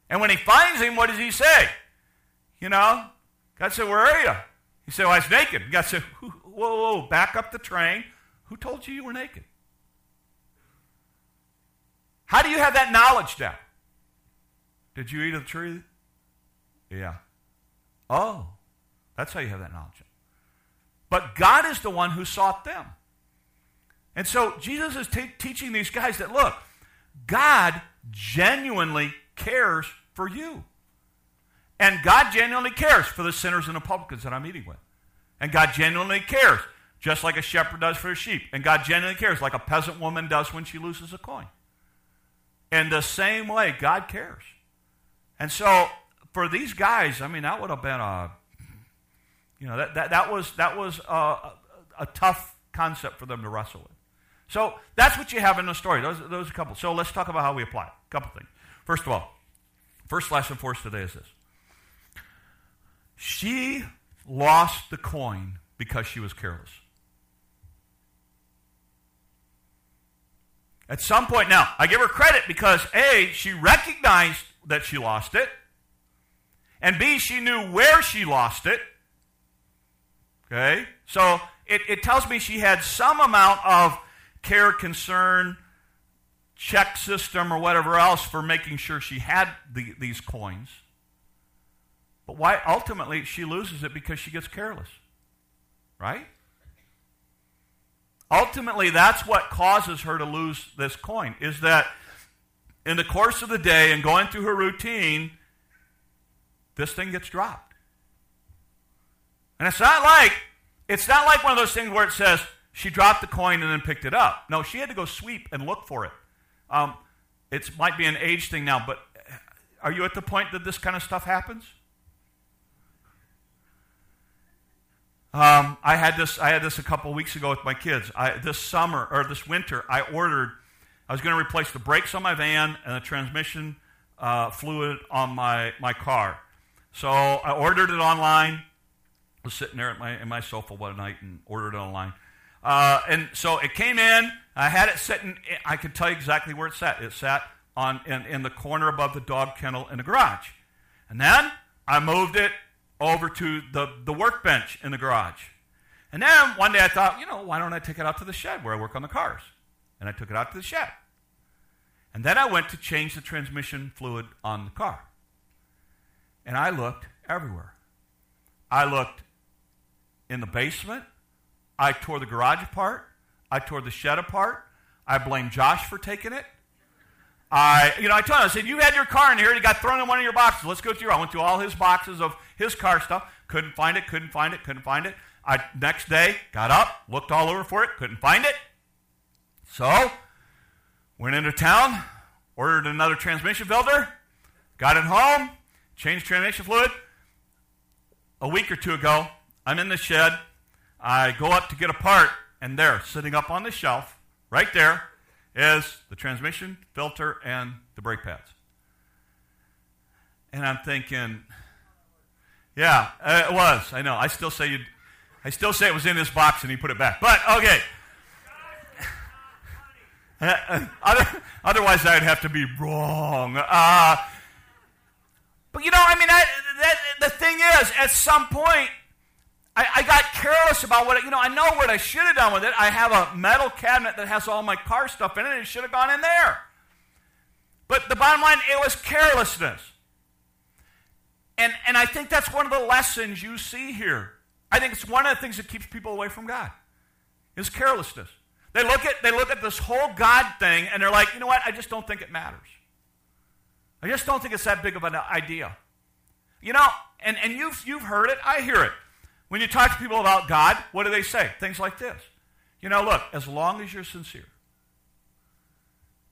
And 0.09 0.21
when 0.21 0.31
he 0.31 0.37
finds 0.37 0.81
him, 0.81 0.97
what 0.97 1.09
does 1.09 1.19
he 1.19 1.31
say? 1.31 1.69
You 2.59 2.69
know, 2.69 3.07
God 3.59 3.73
said, 3.73 3.89
Where 3.89 3.99
are 3.99 4.23
you? 4.23 4.35
He 4.85 4.91
said, 4.91 5.05
Well, 5.05 5.13
I 5.13 5.19
was 5.19 5.31
naked. 5.31 5.71
God 5.71 5.85
said, 5.85 6.03
Whoa, 6.03 6.33
whoa, 6.45 7.09
back 7.09 7.37
up 7.37 7.53
the 7.53 7.59
train. 7.59 8.05
Who 8.45 8.57
told 8.57 8.87
you 8.87 8.95
you 8.95 9.05
were 9.05 9.13
naked? 9.13 9.45
How 12.27 12.43
do 12.43 12.49
you 12.49 12.59
have 12.59 12.75
that 12.75 12.93
knowledge 12.93 13.37
now? 13.39 13.55
Did 14.95 15.11
you 15.11 15.23
eat 15.23 15.35
of 15.35 15.43
the 15.43 15.49
tree? 15.49 15.83
Yeah. 16.91 17.15
Oh, 18.09 18.49
that's 19.17 19.33
how 19.33 19.41
you 19.41 19.49
have 19.49 19.61
that 19.61 19.73
knowledge. 19.73 20.03
But 21.09 21.35
God 21.35 21.67
is 21.67 21.81
the 21.81 21.91
one 21.91 22.11
who 22.11 22.25
sought 22.25 22.65
them. 22.65 22.87
And 24.17 24.27
so 24.27 24.55
Jesus 24.61 24.97
is 24.97 25.07
t- 25.07 25.31
teaching 25.39 25.73
these 25.73 25.91
guys 25.91 26.19
that 26.19 26.33
look, 26.33 26.55
God 27.27 27.81
genuinely 28.11 29.15
cares 29.37 29.87
for 30.15 30.29
you. 30.29 30.65
And 31.79 32.03
God 32.03 32.31
genuinely 32.33 32.71
cares 32.71 33.07
for 33.07 33.23
the 33.23 33.33
sinners 33.33 33.67
and 33.67 33.77
the 33.77 33.81
publicans 33.81 34.23
that 34.25 34.33
I'm 34.33 34.43
meeting 34.43 34.65
with. 34.67 34.77
And 35.41 35.51
God 35.51 35.71
genuinely 35.73 36.21
cares, 36.21 36.61
just 36.99 37.25
like 37.25 37.39
a 37.39 37.43
shepherd 37.43 37.81
does 37.81 37.97
for 37.97 38.11
a 38.11 38.15
sheep. 38.15 38.43
And 38.53 38.63
God 38.63 38.83
genuinely 38.85 39.19
cares, 39.19 39.41
like 39.41 39.55
a 39.55 39.59
peasant 39.59 39.99
woman 39.99 40.29
does 40.29 40.53
when 40.53 40.65
she 40.65 40.79
loses 40.79 41.15
a 41.15 41.19
coin. 41.19 41.47
In 42.71 42.91
the 42.91 43.01
same 43.01 43.49
way, 43.49 43.75
God 43.79 44.09
cares. 44.09 44.43
And 45.39 45.51
so, 45.51 45.89
for 46.33 46.49
these 46.49 46.75
guys, 46.75 47.23
I 47.23 47.29
mean, 47.29 47.43
that 47.43 47.61
would 47.61 47.71
have 47.71 47.83
been 47.83 47.99
a, 47.99 48.31
you 49.59 49.67
know, 49.67 49.79
that, 49.79 49.95
that, 49.95 50.11
that 50.11 50.31
was, 50.31 50.53
that 50.57 50.77
was 50.77 51.01
a, 51.09 51.13
a, 51.13 51.53
a 52.01 52.07
tough 52.07 52.55
concept 52.73 53.19
for 53.19 53.25
them 53.25 53.43
to 53.43 53.49
wrestle 53.49 53.81
with. 53.81 54.00
So 54.51 54.75
that's 54.97 55.17
what 55.17 55.33
you 55.33 55.41
have 55.41 55.59
in 55.59 55.67
the 55.67 55.75
story. 55.75 56.03
Those, 56.03 56.19
those 56.29 56.49
are 56.49 56.51
a 56.51 56.55
couple. 56.55 56.75
So 56.75 56.93
let's 56.93 57.13
talk 57.13 57.29
about 57.29 57.43
how 57.43 57.55
we 57.55 57.63
apply 57.63 57.85
it. 57.85 57.93
A 58.09 58.11
couple 58.11 58.31
things. 58.37 58.51
First 58.85 59.03
of 59.03 59.09
all, 59.09 59.41
First 60.11 60.33
lesson 60.33 60.57
for 60.57 60.73
us 60.73 60.83
today 60.83 61.03
is 61.03 61.13
this 61.13 61.29
she 63.15 63.85
lost 64.29 64.91
the 64.91 64.97
coin 64.97 65.61
because 65.79 66.05
she 66.05 66.19
was 66.19 66.33
careless. 66.33 66.71
At 70.89 71.01
some 71.01 71.29
point, 71.29 71.49
now, 71.49 71.69
I 71.79 71.87
give 71.87 72.01
her 72.01 72.09
credit 72.09 72.43
because 72.49 72.81
A, 72.93 73.31
she 73.33 73.53
recognized 73.53 74.43
that 74.67 74.83
she 74.83 74.99
lost 74.99 75.37
it, 75.37 75.49
and 76.83 76.99
B, 76.99 77.21
she 77.21 77.39
knew 77.39 77.71
where 77.71 78.03
she 78.03 78.25
lost 78.25 78.67
it. 78.67 78.81
Okay? 80.51 80.87
So 81.07 81.41
it, 81.67 81.83
it 81.89 82.03
tells 82.03 82.29
me 82.29 82.41
she 82.41 82.59
had 82.59 82.83
some 82.83 83.21
amount 83.21 83.65
of 83.65 83.97
care, 84.43 84.73
concern, 84.73 85.57
check 86.57 86.97
system 86.97 87.53
or 87.53 87.59
whatever 87.59 87.99
else 87.99 88.23
for 88.23 88.43
making 88.43 88.77
sure 88.77 89.01
she 89.01 89.19
had 89.19 89.49
the, 89.73 89.95
these 89.99 90.21
coins. 90.21 90.69
But 92.27 92.37
why 92.37 92.61
ultimately 92.67 93.25
she 93.25 93.45
loses 93.45 93.83
it 93.83 93.95
because 93.95 94.19
she 94.19 94.31
gets 94.31 94.47
careless. 94.47 94.89
Right? 95.99 96.27
Ultimately, 98.31 98.91
that's 98.91 99.27
what 99.27 99.51
causes 99.51 100.03
her 100.03 100.17
to 100.17 100.25
lose 100.25 100.69
this 100.79 100.95
coin, 100.97 101.35
is 101.41 101.61
that 101.61 101.89
in 102.87 102.97
the 102.97 103.05
course 103.05 103.43
of 103.43 103.49
the 103.49 103.59
day 103.59 103.93
and 103.93 104.03
going 104.03 104.29
through 104.29 104.45
her 104.45 104.55
routine, 104.55 105.33
this 106.77 106.93
thing 106.93 107.11
gets 107.11 107.29
dropped. 107.29 107.75
And 109.59 109.67
it's 109.67 109.81
not 109.81 110.03
like 110.03 110.33
it's 110.89 111.07
not 111.07 111.27
like 111.27 111.43
one 111.43 111.53
of 111.53 111.59
those 111.59 111.73
things 111.73 111.91
where 111.91 112.07
it 112.07 112.13
says 112.13 112.41
she 112.81 112.89
dropped 112.89 113.21
the 113.21 113.27
coin 113.27 113.63
and 113.63 113.71
then 113.71 113.83
picked 113.83 114.07
it 114.07 114.15
up. 114.15 114.45
No, 114.49 114.63
she 114.63 114.79
had 114.79 114.89
to 114.89 114.95
go 114.95 115.05
sweep 115.05 115.49
and 115.53 115.67
look 115.67 115.87
for 115.87 116.07
it. 116.07 116.13
Um, 116.71 116.95
it 117.51 117.69
might 117.79 117.99
be 117.99 118.07
an 118.07 118.17
age 118.17 118.49
thing 118.49 118.65
now, 118.65 118.83
but 118.87 118.99
are 119.83 119.93
you 119.93 120.03
at 120.07 120.15
the 120.15 120.23
point 120.23 120.53
that 120.53 120.65
this 120.65 120.79
kind 120.79 120.97
of 120.97 121.03
stuff 121.03 121.25
happens? 121.25 121.65
Um, 125.35 125.77
I 125.85 125.97
had 125.97 126.17
this. 126.17 126.39
I 126.39 126.49
had 126.49 126.63
this 126.63 126.79
a 126.79 126.83
couple 126.83 127.13
weeks 127.13 127.37
ago 127.37 127.51
with 127.51 127.63
my 127.67 127.75
kids. 127.75 128.11
I, 128.17 128.39
this 128.39 128.59
summer 128.59 129.07
or 129.11 129.25
this 129.25 129.47
winter, 129.47 129.85
I 129.89 130.01
ordered. 130.01 130.53
I 131.07 131.13
was 131.13 131.21
going 131.21 131.37
to 131.37 131.41
replace 131.41 131.71
the 131.73 131.79
brakes 131.79 132.15
on 132.15 132.23
my 132.23 132.35
van 132.35 132.79
and 132.87 132.97
the 132.97 133.01
transmission 133.01 133.77
uh, 134.19 134.49
fluid 134.49 134.99
on 135.11 135.31
my 135.31 135.75
my 135.81 135.93
car. 135.93 136.39
So 136.93 137.11
I 137.11 137.53
ordered 137.53 137.91
it 137.91 138.01
online. 138.01 138.55
I 138.55 138.63
was 139.45 139.53
sitting 139.53 139.77
there 139.77 139.91
at 139.91 139.99
my 139.99 140.21
in 140.21 140.29
my 140.29 140.41
sofa 140.41 140.73
one 140.73 140.97
night 140.97 141.17
and 141.21 141.41
ordered 141.45 141.75
it 141.75 141.79
online. 141.79 142.15
Uh, 142.63 143.01
and 143.09 143.29
so 143.33 143.59
it 143.59 143.75
came 143.75 143.99
in. 143.99 144.31
I 144.55 144.69
had 144.69 144.89
it 144.89 144.99
sitting. 144.99 145.39
I 145.65 145.77
could 145.77 145.95
tell 145.95 146.11
you 146.11 146.17
exactly 146.17 146.55
where 146.55 146.67
it 146.67 146.75
sat. 146.75 147.03
It 147.03 147.13
sat 147.13 147.43
on 147.77 148.01
in, 148.07 148.27
in 148.27 148.43
the 148.43 148.51
corner 148.51 148.89
above 148.89 149.15
the 149.15 149.21
dog 149.21 149.57
kennel 149.57 149.89
in 149.89 149.99
the 149.99 150.03
garage. 150.03 150.49
And 151.09 151.21
then 151.21 151.51
I 151.89 152.01
moved 152.01 152.37
it 152.37 152.53
over 153.01 153.29
to 153.29 153.63
the, 153.73 153.89
the 154.05 154.13
workbench 154.13 154.79
in 154.83 154.91
the 154.91 154.99
garage. 154.99 155.43
And 156.13 156.23
then 156.23 156.51
one 156.57 156.73
day 156.73 156.81
I 156.81 156.89
thought, 156.89 157.21
you 157.21 157.27
know, 157.27 157.43
why 157.43 157.59
don't 157.59 157.73
I 157.73 157.79
take 157.79 157.99
it 157.99 158.07
out 158.07 158.19
to 158.19 158.25
the 158.25 158.33
shed 158.33 158.65
where 158.65 158.75
I 158.75 158.81
work 158.81 158.95
on 158.95 159.03
the 159.03 159.09
cars? 159.09 159.43
And 160.01 160.09
I 160.09 160.13
took 160.13 160.31
it 160.31 160.37
out 160.37 160.51
to 160.53 160.59
the 160.59 160.63
shed. 160.63 160.89
And 162.13 162.25
then 162.25 162.37
I 162.37 162.47
went 162.47 162.69
to 162.71 162.77
change 162.77 163.15
the 163.15 163.21
transmission 163.21 163.93
fluid 163.95 164.27
on 164.43 164.65
the 164.65 164.71
car. 164.71 165.05
And 166.45 166.57
I 166.57 166.71
looked 166.71 167.07
everywhere. 167.29 167.75
I 168.71 168.85
looked 168.85 169.23
in 170.29 170.41
the 170.41 170.47
basement. 170.47 171.05
I 171.81 171.93
tore 171.93 172.21
the 172.21 172.27
garage 172.27 172.63
apart. 172.63 173.07
I 173.51 173.59
tore 173.59 173.81
the 173.81 173.91
shed 173.91 174.19
apart. 174.19 174.63
I 175.07 175.17
blamed 175.17 175.51
Josh 175.51 175.87
for 175.87 175.97
taking 175.97 176.35
it. 176.35 176.45
I, 177.51 177.95
you 177.99 178.09
know, 178.09 178.15
I 178.15 178.21
told 178.21 178.39
him, 178.39 178.45
I 178.45 178.49
said, 178.49 178.67
you 178.67 178.79
had 178.79 178.95
your 178.95 179.07
car 179.07 179.33
in 179.33 179.39
here 179.39 179.49
and 179.49 179.57
it 179.57 179.63
got 179.63 179.79
thrown 179.79 179.99
in 179.99 180.07
one 180.07 180.19
of 180.19 180.23
your 180.23 180.35
boxes. 180.35 180.67
Let's 180.67 180.83
go 180.83 180.93
through. 180.93 181.11
I 181.11 181.19
went 181.19 181.33
through 181.33 181.41
all 181.41 181.59
his 181.59 181.75
boxes 181.75 182.21
of 182.21 182.37
his 182.57 182.75
car 182.75 183.01
stuff. 183.01 183.33
Couldn't 183.49 183.75
find 183.75 183.97
it, 183.97 184.07
couldn't 184.07 184.31
find 184.31 184.53
it, 184.53 184.63
couldn't 184.63 184.83
find 184.83 185.07
it. 185.07 185.15
I, 185.45 185.59
next 185.81 186.09
day, 186.09 186.37
got 186.53 186.71
up, 186.71 186.89
looked 187.09 187.33
all 187.33 187.49
over 187.49 187.65
for 187.65 187.83
it, 187.83 187.91
couldn't 187.97 188.19
find 188.19 188.45
it. 188.45 188.55
So, 189.73 190.13
went 191.19 191.35
into 191.35 191.51
town, 191.51 192.05
ordered 192.57 192.87
another 192.87 193.15
transmission 193.15 193.67
filter, 193.67 194.11
got 194.77 194.99
it 194.99 195.05
home, 195.05 195.51
changed 195.97 196.27
transmission 196.27 196.67
fluid. 196.67 196.91
A 198.43 198.49
week 198.49 198.71
or 198.71 198.77
two 198.77 198.95
ago, 198.95 199.29
I'm 199.65 199.79
in 199.79 199.89
the 199.89 199.97
shed. 199.97 200.39
I 201.03 201.33
go 201.33 201.47
up 201.47 201.69
to 201.71 201.77
get 201.77 201.91
a 201.91 201.95
part, 201.95 202.31
and 202.61 202.79
there, 202.79 203.01
sitting 203.05 203.35
up 203.35 203.51
on 203.51 203.63
the 203.63 203.71
shelf, 203.71 204.19
right 204.51 204.69
there, 204.75 205.03
is 205.55 205.99
the 206.09 206.17
transmission 206.17 206.79
filter 206.93 207.37
and 207.45 207.75
the 207.97 208.03
brake 208.03 208.23
pads. 208.23 208.53
And 210.53 210.67
I'm 210.67 210.79
thinking, 210.85 211.43
yeah, 212.77 213.11
it 213.25 213.53
was. 213.53 213.93
I 213.93 214.03
know. 214.03 214.15
I 214.15 214.27
still 214.27 214.51
say 214.51 214.69
you. 214.69 214.79
I 215.45 215.51
still 215.51 215.73
say 215.73 215.87
it 215.87 215.95
was 215.95 216.07
in 216.07 216.17
this 216.17 216.31
box 216.31 216.63
and 216.63 216.71
he 216.71 216.77
put 216.77 216.91
it 216.91 216.99
back. 216.99 217.21
But 217.21 217.41
okay. 217.57 217.81
Otherwise, 221.65 222.05
I'd 222.07 222.23
have 222.23 222.41
to 222.43 222.49
be 222.49 222.67
wrong. 222.79 223.57
Uh, 223.57 224.17
but 225.73 225.85
you 225.85 225.91
know, 225.91 226.03
I 226.03 226.19
mean, 226.19 226.29
I, 226.31 226.45
that, 226.81 226.99
the 227.21 227.31
thing 227.31 227.57
is, 227.81 227.93
at 227.99 228.11
some 228.11 228.49
point, 228.49 228.91
I, 229.77 229.87
I, 229.97 230.03
got 230.03 230.25
careless 230.35 230.83
about 230.83 231.07
what, 231.07 231.23
you 231.23 231.31
know, 231.31 231.39
I 231.41 231.49
know 231.49 231.65
what 231.77 231.91
I 231.91 231.97
should 231.97 232.23
have 232.23 232.37
done 232.37 232.53
with 232.53 232.65
it. 232.65 232.73
I 232.79 232.91
have 232.91 233.13
a 233.13 233.37
metal 233.37 233.71
cabinet 233.71 234.17
that 234.17 234.27
has 234.27 234.49
all 234.49 234.63
my 234.63 234.77
car 234.77 235.09
stuff 235.09 235.39
in 235.39 235.47
it, 235.47 235.51
and 235.51 235.61
it 235.61 235.67
should 235.67 235.83
have 235.83 235.93
gone 235.93 236.11
in 236.11 236.21
there. 236.21 236.59
But 237.87 238.09
the 238.09 238.17
bottom 238.17 238.41
line, 238.43 238.59
it 238.71 238.79
was 238.83 238.97
carelessness. 238.97 239.81
And, 241.57 241.73
and 241.87 241.97
I 241.97 242.07
think 242.07 242.31
that's 242.31 242.53
one 242.53 242.67
of 242.67 242.73
the 242.73 242.87
lessons 242.87 243.43
you 243.43 243.59
see 243.59 243.93
here. 243.93 244.33
I 244.73 244.79
think 244.79 244.93
it's 244.93 245.07
one 245.07 245.27
of 245.27 245.37
the 245.37 245.41
things 245.41 245.57
that 245.57 245.69
keeps 245.69 245.87
people 245.87 246.13
away 246.13 246.29
from 246.29 246.47
God 246.47 246.71
is 247.57 247.69
carelessness. 247.69 248.29
They 248.73 248.85
look 248.85 249.05
at 249.05 249.17
they 249.23 249.33
look 249.33 249.51
at 249.51 249.63
this 249.63 249.79
whole 249.79 250.13
God 250.15 250.47
thing 250.61 250.87
and 250.93 251.03
they're 251.03 251.11
like, 251.11 251.35
you 251.35 251.41
know 251.41 251.49
what? 251.49 251.61
I 251.67 251.73
just 251.73 251.91
don't 251.91 252.07
think 252.07 252.23
it 252.23 252.31
matters. 252.31 252.69
I 254.03 254.09
just 254.09 254.27
don't 254.27 254.41
think 254.41 254.55
it's 254.55 254.65
that 254.65 254.83
big 254.83 254.97
of 254.97 255.05
an 255.05 255.15
idea. 255.15 255.77
You 256.63 256.73
know, 256.73 256.87
and, 257.21 257.37
and 257.43 257.53
you've 257.53 257.83
you've 257.87 258.03
heard 258.03 258.31
it, 258.31 258.39
I 258.45 258.61
hear 258.61 258.85
it. 258.85 258.93
When 259.51 259.61
you 259.61 259.67
talk 259.67 259.91
to 259.91 259.97
people 259.99 260.21
about 260.21 260.47
God, 260.47 260.77
what 260.93 261.05
do 261.05 261.11
they 261.11 261.23
say? 261.23 261.51
Things 261.59 261.81
like 261.81 261.99
this. 261.99 262.23
You 262.81 262.89
know, 262.89 263.03
look, 263.03 263.21
as 263.33 263.49
long 263.49 263.81
as 263.81 263.93
you're 263.93 264.05
sincere, 264.05 264.47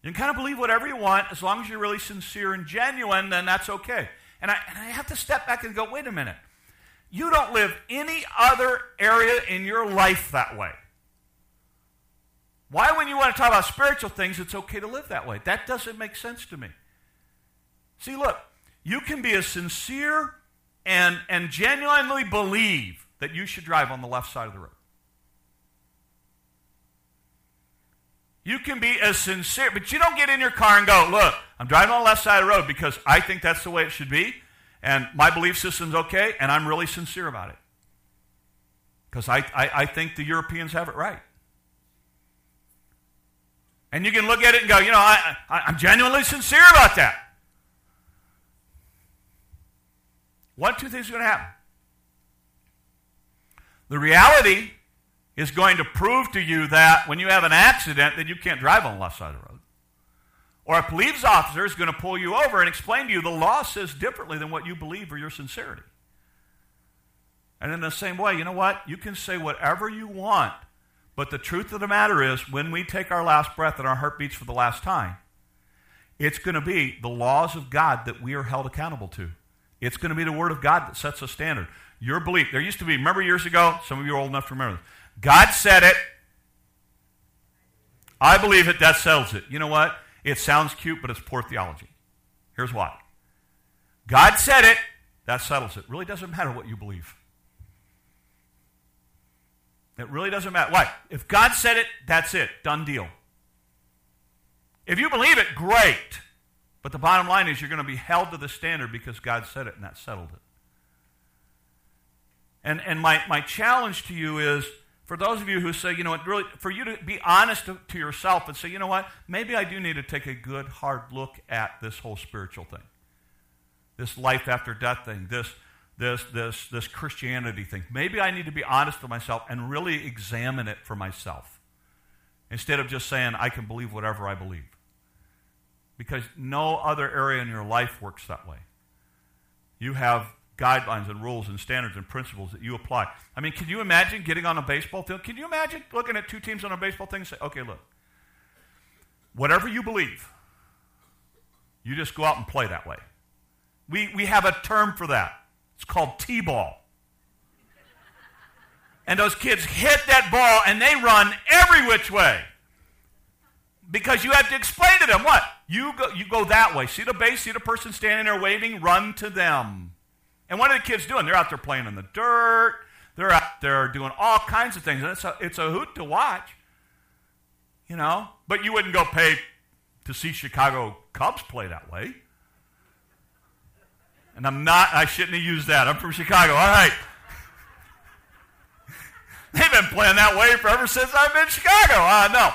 you 0.02 0.12
can 0.12 0.14
kind 0.14 0.30
of 0.30 0.36
believe 0.36 0.56
whatever 0.56 0.86
you 0.86 0.96
want, 0.96 1.26
as 1.32 1.42
long 1.42 1.60
as 1.60 1.68
you're 1.68 1.80
really 1.80 1.98
sincere 1.98 2.54
and 2.54 2.64
genuine, 2.64 3.28
then 3.28 3.44
that's 3.44 3.68
okay. 3.68 4.08
And 4.40 4.52
I, 4.52 4.56
and 4.68 4.78
I 4.78 4.84
have 4.84 5.08
to 5.08 5.16
step 5.16 5.48
back 5.48 5.64
and 5.64 5.74
go, 5.74 5.90
wait 5.90 6.06
a 6.06 6.12
minute. 6.12 6.36
You 7.10 7.28
don't 7.28 7.52
live 7.52 7.76
any 7.90 8.24
other 8.38 8.78
area 9.00 9.40
in 9.48 9.64
your 9.64 9.90
life 9.90 10.30
that 10.30 10.56
way. 10.56 10.70
Why, 12.70 12.92
when 12.96 13.08
you 13.08 13.16
want 13.16 13.34
to 13.34 13.42
talk 13.42 13.48
about 13.48 13.64
spiritual 13.64 14.10
things, 14.10 14.38
it's 14.38 14.54
okay 14.54 14.78
to 14.78 14.86
live 14.86 15.08
that 15.08 15.26
way? 15.26 15.40
That 15.42 15.66
doesn't 15.66 15.98
make 15.98 16.14
sense 16.14 16.46
to 16.46 16.56
me. 16.56 16.68
See, 17.98 18.14
look, 18.14 18.38
you 18.84 19.00
can 19.00 19.22
be 19.22 19.32
as 19.32 19.46
sincere 19.46 20.34
and, 20.86 21.18
and 21.28 21.50
genuinely 21.50 22.22
believe 22.22 23.07
that 23.20 23.34
you 23.34 23.46
should 23.46 23.64
drive 23.64 23.90
on 23.90 24.00
the 24.00 24.08
left 24.08 24.32
side 24.32 24.46
of 24.46 24.52
the 24.52 24.58
road. 24.60 24.70
You 28.44 28.58
can 28.58 28.80
be 28.80 28.98
as 29.00 29.18
sincere, 29.18 29.70
but 29.72 29.92
you 29.92 29.98
don't 29.98 30.16
get 30.16 30.30
in 30.30 30.40
your 30.40 30.50
car 30.50 30.78
and 30.78 30.86
go, 30.86 31.08
look, 31.10 31.34
I'm 31.58 31.66
driving 31.66 31.92
on 31.92 32.00
the 32.00 32.06
left 32.06 32.22
side 32.22 32.42
of 32.42 32.48
the 32.48 32.56
road 32.56 32.66
because 32.66 32.98
I 33.04 33.20
think 33.20 33.42
that's 33.42 33.62
the 33.62 33.70
way 33.70 33.82
it 33.84 33.90
should 33.90 34.08
be, 34.08 34.34
and 34.82 35.06
my 35.14 35.28
belief 35.28 35.58
system's 35.58 35.94
okay, 35.94 36.32
and 36.40 36.50
I'm 36.50 36.66
really 36.66 36.86
sincere 36.86 37.26
about 37.26 37.50
it. 37.50 37.56
Because 39.10 39.28
I, 39.28 39.38
I, 39.54 39.70
I 39.74 39.86
think 39.86 40.16
the 40.16 40.24
Europeans 40.24 40.72
have 40.72 40.88
it 40.88 40.94
right. 40.94 41.18
And 43.92 44.04
you 44.04 44.12
can 44.12 44.26
look 44.26 44.42
at 44.42 44.54
it 44.54 44.62
and 44.62 44.70
go, 44.70 44.78
you 44.78 44.92
know, 44.92 44.98
I, 44.98 45.36
I, 45.48 45.60
I'm 45.66 45.78
genuinely 45.78 46.22
sincere 46.22 46.64
about 46.70 46.96
that. 46.96 47.16
One, 50.56 50.74
two 50.76 50.88
things 50.88 51.08
are 51.08 51.12
going 51.12 51.22
to 51.22 51.28
happen. 51.28 51.46
The 53.88 53.98
reality 53.98 54.70
is 55.36 55.50
going 55.50 55.76
to 55.76 55.84
prove 55.84 56.32
to 56.32 56.40
you 56.40 56.66
that 56.68 57.08
when 57.08 57.18
you 57.18 57.28
have 57.28 57.44
an 57.44 57.52
accident 57.52 58.16
that 58.16 58.26
you 58.26 58.36
can't 58.36 58.60
drive 58.60 58.84
on 58.84 58.94
the 58.94 59.00
left 59.00 59.18
side 59.18 59.34
of 59.34 59.40
the 59.40 59.48
road. 59.48 59.60
Or 60.64 60.78
a 60.78 60.82
police 60.82 61.24
officer 61.24 61.64
is 61.64 61.74
going 61.74 61.90
to 61.92 61.98
pull 61.98 62.18
you 62.18 62.34
over 62.34 62.60
and 62.60 62.68
explain 62.68 63.06
to 63.06 63.12
you 63.12 63.22
the 63.22 63.30
law 63.30 63.62
says 63.62 63.94
differently 63.94 64.36
than 64.36 64.50
what 64.50 64.66
you 64.66 64.76
believe 64.76 65.10
or 65.12 65.16
your 65.16 65.30
sincerity. 65.30 65.82
And 67.60 67.72
in 67.72 67.80
the 67.80 67.90
same 67.90 68.18
way, 68.18 68.36
you 68.36 68.44
know 68.44 68.52
what? 68.52 68.82
You 68.86 68.96
can 68.96 69.14
say 69.14 69.38
whatever 69.38 69.88
you 69.88 70.06
want, 70.06 70.52
but 71.16 71.30
the 71.30 71.38
truth 71.38 71.72
of 71.72 71.80
the 71.80 71.88
matter 71.88 72.22
is, 72.22 72.52
when 72.52 72.70
we 72.70 72.84
take 72.84 73.10
our 73.10 73.24
last 73.24 73.56
breath 73.56 73.78
and 73.78 73.88
our 73.88 73.96
heart 73.96 74.18
beats 74.18 74.34
for 74.34 74.44
the 74.44 74.52
last 74.52 74.82
time, 74.82 75.16
it's 76.18 76.38
going 76.38 76.54
to 76.54 76.60
be 76.60 76.98
the 77.00 77.08
laws 77.08 77.56
of 77.56 77.70
God 77.70 78.04
that 78.06 78.22
we 78.22 78.34
are 78.34 78.44
held 78.44 78.66
accountable 78.66 79.08
to. 79.08 79.30
It's 79.80 79.96
going 79.96 80.10
to 80.10 80.16
be 80.16 80.24
the 80.24 80.32
Word 80.32 80.52
of 80.52 80.60
God 80.60 80.86
that 80.86 80.96
sets 80.96 81.22
a 81.22 81.28
standard. 81.28 81.68
Your 82.00 82.20
belief. 82.20 82.48
There 82.52 82.60
used 82.60 82.78
to 82.78 82.84
be, 82.84 82.96
remember 82.96 83.22
years 83.22 83.46
ago? 83.46 83.78
Some 83.84 84.00
of 84.00 84.06
you 84.06 84.14
are 84.14 84.18
old 84.18 84.28
enough 84.28 84.48
to 84.48 84.54
remember 84.54 84.76
this. 84.76 84.86
God 85.20 85.50
said 85.50 85.82
it. 85.82 85.96
I 88.20 88.38
believe 88.38 88.68
it. 88.68 88.78
That 88.80 88.96
settles 88.96 89.34
it. 89.34 89.44
You 89.48 89.58
know 89.58 89.66
what? 89.66 89.96
It 90.24 90.38
sounds 90.38 90.74
cute, 90.74 91.00
but 91.00 91.10
it's 91.10 91.20
poor 91.20 91.42
theology. 91.42 91.88
Here's 92.56 92.72
why 92.72 92.92
God 94.06 94.36
said 94.36 94.64
it. 94.64 94.76
That 95.26 95.42
settles 95.42 95.76
it. 95.76 95.84
Really 95.88 96.04
doesn't 96.04 96.30
matter 96.30 96.50
what 96.50 96.66
you 96.66 96.76
believe. 96.76 97.14
It 99.98 100.08
really 100.08 100.30
doesn't 100.30 100.52
matter. 100.52 100.72
Why? 100.72 100.90
If 101.10 101.26
God 101.28 101.52
said 101.52 101.76
it, 101.76 101.86
that's 102.06 102.32
it. 102.34 102.48
Done 102.62 102.84
deal. 102.84 103.08
If 104.86 104.98
you 104.98 105.10
believe 105.10 105.36
it, 105.36 105.48
great. 105.54 106.20
But 106.82 106.92
the 106.92 106.98
bottom 106.98 107.28
line 107.28 107.48
is 107.48 107.60
you're 107.60 107.68
going 107.68 107.78
to 107.78 107.84
be 107.84 107.96
held 107.96 108.30
to 108.30 108.38
the 108.38 108.48
standard 108.48 108.90
because 108.92 109.20
God 109.20 109.44
said 109.44 109.66
it 109.66 109.74
and 109.74 109.84
that 109.84 109.98
settled 109.98 110.30
it. 110.32 110.38
And, 112.68 112.82
and 112.82 113.00
my, 113.00 113.22
my 113.30 113.40
challenge 113.40 114.04
to 114.08 114.14
you 114.14 114.40
is 114.40 114.66
for 115.06 115.16
those 115.16 115.40
of 115.40 115.48
you 115.48 115.58
who 115.58 115.72
say, 115.72 115.94
you 115.94 116.04
know, 116.04 116.10
what, 116.10 116.26
really, 116.26 116.44
for 116.58 116.70
you 116.70 116.84
to 116.84 116.98
be 117.02 117.18
honest 117.24 117.64
to, 117.64 117.78
to, 117.88 117.98
yourself 117.98 118.46
and 118.46 118.54
say, 118.54 118.68
you 118.68 118.78
know 118.78 118.86
what, 118.86 119.08
maybe 119.26 119.56
I 119.56 119.64
do 119.64 119.80
need 119.80 119.94
to 119.94 120.02
take 120.02 120.26
a 120.26 120.34
good, 120.34 120.66
hard 120.68 121.10
look 121.10 121.36
at 121.48 121.70
this 121.80 122.00
whole 122.00 122.16
spiritual 122.16 122.66
thing, 122.66 122.82
this 123.96 124.18
life 124.18 124.48
after 124.48 124.74
death 124.74 125.06
thing, 125.06 125.28
this, 125.30 125.50
this, 125.96 126.22
this, 126.34 126.68
this 126.70 126.86
Christianity 126.86 127.64
thing. 127.64 127.84
Maybe 127.90 128.20
I 128.20 128.30
need 128.30 128.44
to 128.44 128.52
be 128.52 128.64
honest 128.64 129.00
with 129.00 129.08
myself 129.08 129.44
and 129.48 129.70
really 129.70 130.06
examine 130.06 130.68
it 130.68 130.76
for 130.84 130.94
myself 130.94 131.58
instead 132.50 132.80
of 132.80 132.86
just 132.86 133.06
saying, 133.06 133.32
I 133.38 133.48
can 133.48 133.64
believe 133.64 133.94
whatever 133.94 134.28
I 134.28 134.34
believe. 134.34 134.68
Because 135.96 136.24
no 136.36 136.76
other 136.76 137.10
area 137.10 137.40
in 137.40 137.48
your 137.48 137.64
life 137.64 138.02
works 138.02 138.26
that 138.26 138.46
way. 138.46 138.58
You 139.78 139.94
have 139.94 140.26
guidelines 140.58 141.08
and 141.08 141.22
rules 141.22 141.48
and 141.48 141.58
standards 141.58 141.96
and 141.96 142.06
principles 142.08 142.50
that 142.50 142.62
you 142.62 142.74
apply. 142.74 143.06
I 143.36 143.40
mean, 143.40 143.52
can 143.52 143.68
you 143.68 143.80
imagine 143.80 144.24
getting 144.24 144.44
on 144.44 144.58
a 144.58 144.62
baseball 144.62 145.02
field? 145.02 145.22
Can 145.22 145.36
you 145.36 145.46
imagine 145.46 145.82
looking 145.92 146.16
at 146.16 146.28
two 146.28 146.40
teams 146.40 146.64
on 146.64 146.72
a 146.72 146.76
baseball 146.76 147.06
thing 147.06 147.20
and 147.20 147.26
say, 147.26 147.36
okay, 147.40 147.62
look, 147.62 147.78
whatever 149.34 149.68
you 149.68 149.82
believe, 149.82 150.28
you 151.84 151.94
just 151.94 152.14
go 152.14 152.24
out 152.24 152.36
and 152.36 152.46
play 152.46 152.66
that 152.66 152.86
way. 152.86 152.96
We, 153.88 154.10
we 154.14 154.26
have 154.26 154.44
a 154.44 154.52
term 154.62 154.94
for 154.94 155.06
that. 155.06 155.32
It's 155.76 155.84
called 155.84 156.18
T 156.18 156.40
ball. 156.40 156.84
And 159.06 159.18
those 159.18 159.34
kids 159.34 159.64
hit 159.64 160.00
that 160.06 160.28
ball 160.30 160.60
and 160.66 160.82
they 160.82 160.94
run 161.02 161.32
every 161.48 161.86
which 161.86 162.10
way. 162.10 162.42
Because 163.90 164.22
you 164.22 164.32
have 164.32 164.50
to 164.50 164.56
explain 164.56 164.98
to 165.00 165.06
them 165.06 165.24
what? 165.24 165.42
You 165.66 165.94
go, 165.96 166.08
you 166.10 166.28
go 166.28 166.44
that 166.44 166.74
way. 166.76 166.86
See 166.86 167.04
the 167.04 167.14
base, 167.14 167.40
see 167.40 167.52
the 167.52 167.60
person 167.60 167.92
standing 167.92 168.26
there 168.26 168.38
waving, 168.38 168.82
run 168.82 169.14
to 169.14 169.30
them. 169.30 169.92
And 170.48 170.58
what 170.58 170.70
are 170.70 170.78
the 170.78 170.84
kids 170.84 171.06
doing? 171.06 171.26
They're 171.26 171.34
out 171.34 171.50
there 171.50 171.58
playing 171.58 171.86
in 171.86 171.94
the 171.94 172.06
dirt. 172.14 172.74
They're 173.16 173.32
out 173.32 173.60
there 173.60 173.88
doing 173.88 174.12
all 174.18 174.38
kinds 174.38 174.76
of 174.76 174.82
things. 174.82 175.02
And 175.02 175.10
it's 175.10 175.24
a, 175.24 175.36
it's 175.40 175.58
a 175.58 175.70
hoot 175.70 175.94
to 175.96 176.04
watch, 176.04 176.50
you 177.88 177.96
know. 177.96 178.28
But 178.46 178.64
you 178.64 178.72
wouldn't 178.72 178.94
go 178.94 179.04
pay 179.04 179.36
to 180.04 180.14
see 180.14 180.32
Chicago 180.32 180.96
Cubs 181.12 181.42
play 181.42 181.66
that 181.66 181.90
way. 181.92 182.14
And 184.36 184.46
I'm 184.46 184.62
not, 184.62 184.90
I 184.94 185.04
shouldn't 185.04 185.34
have 185.34 185.42
used 185.42 185.66
that. 185.66 185.88
I'm 185.88 185.96
from 185.96 186.12
Chicago. 186.12 186.52
All 186.52 186.68
right. 186.68 186.92
They've 189.52 189.72
been 189.72 189.86
playing 189.86 190.16
that 190.16 190.36
way 190.36 190.56
for 190.56 190.68
ever 190.68 190.86
since 190.86 191.10
I've 191.12 191.32
been 191.32 191.42
in 191.42 191.48
Chicago. 191.48 191.94
Uh, 191.94 192.28
no. 192.32 192.52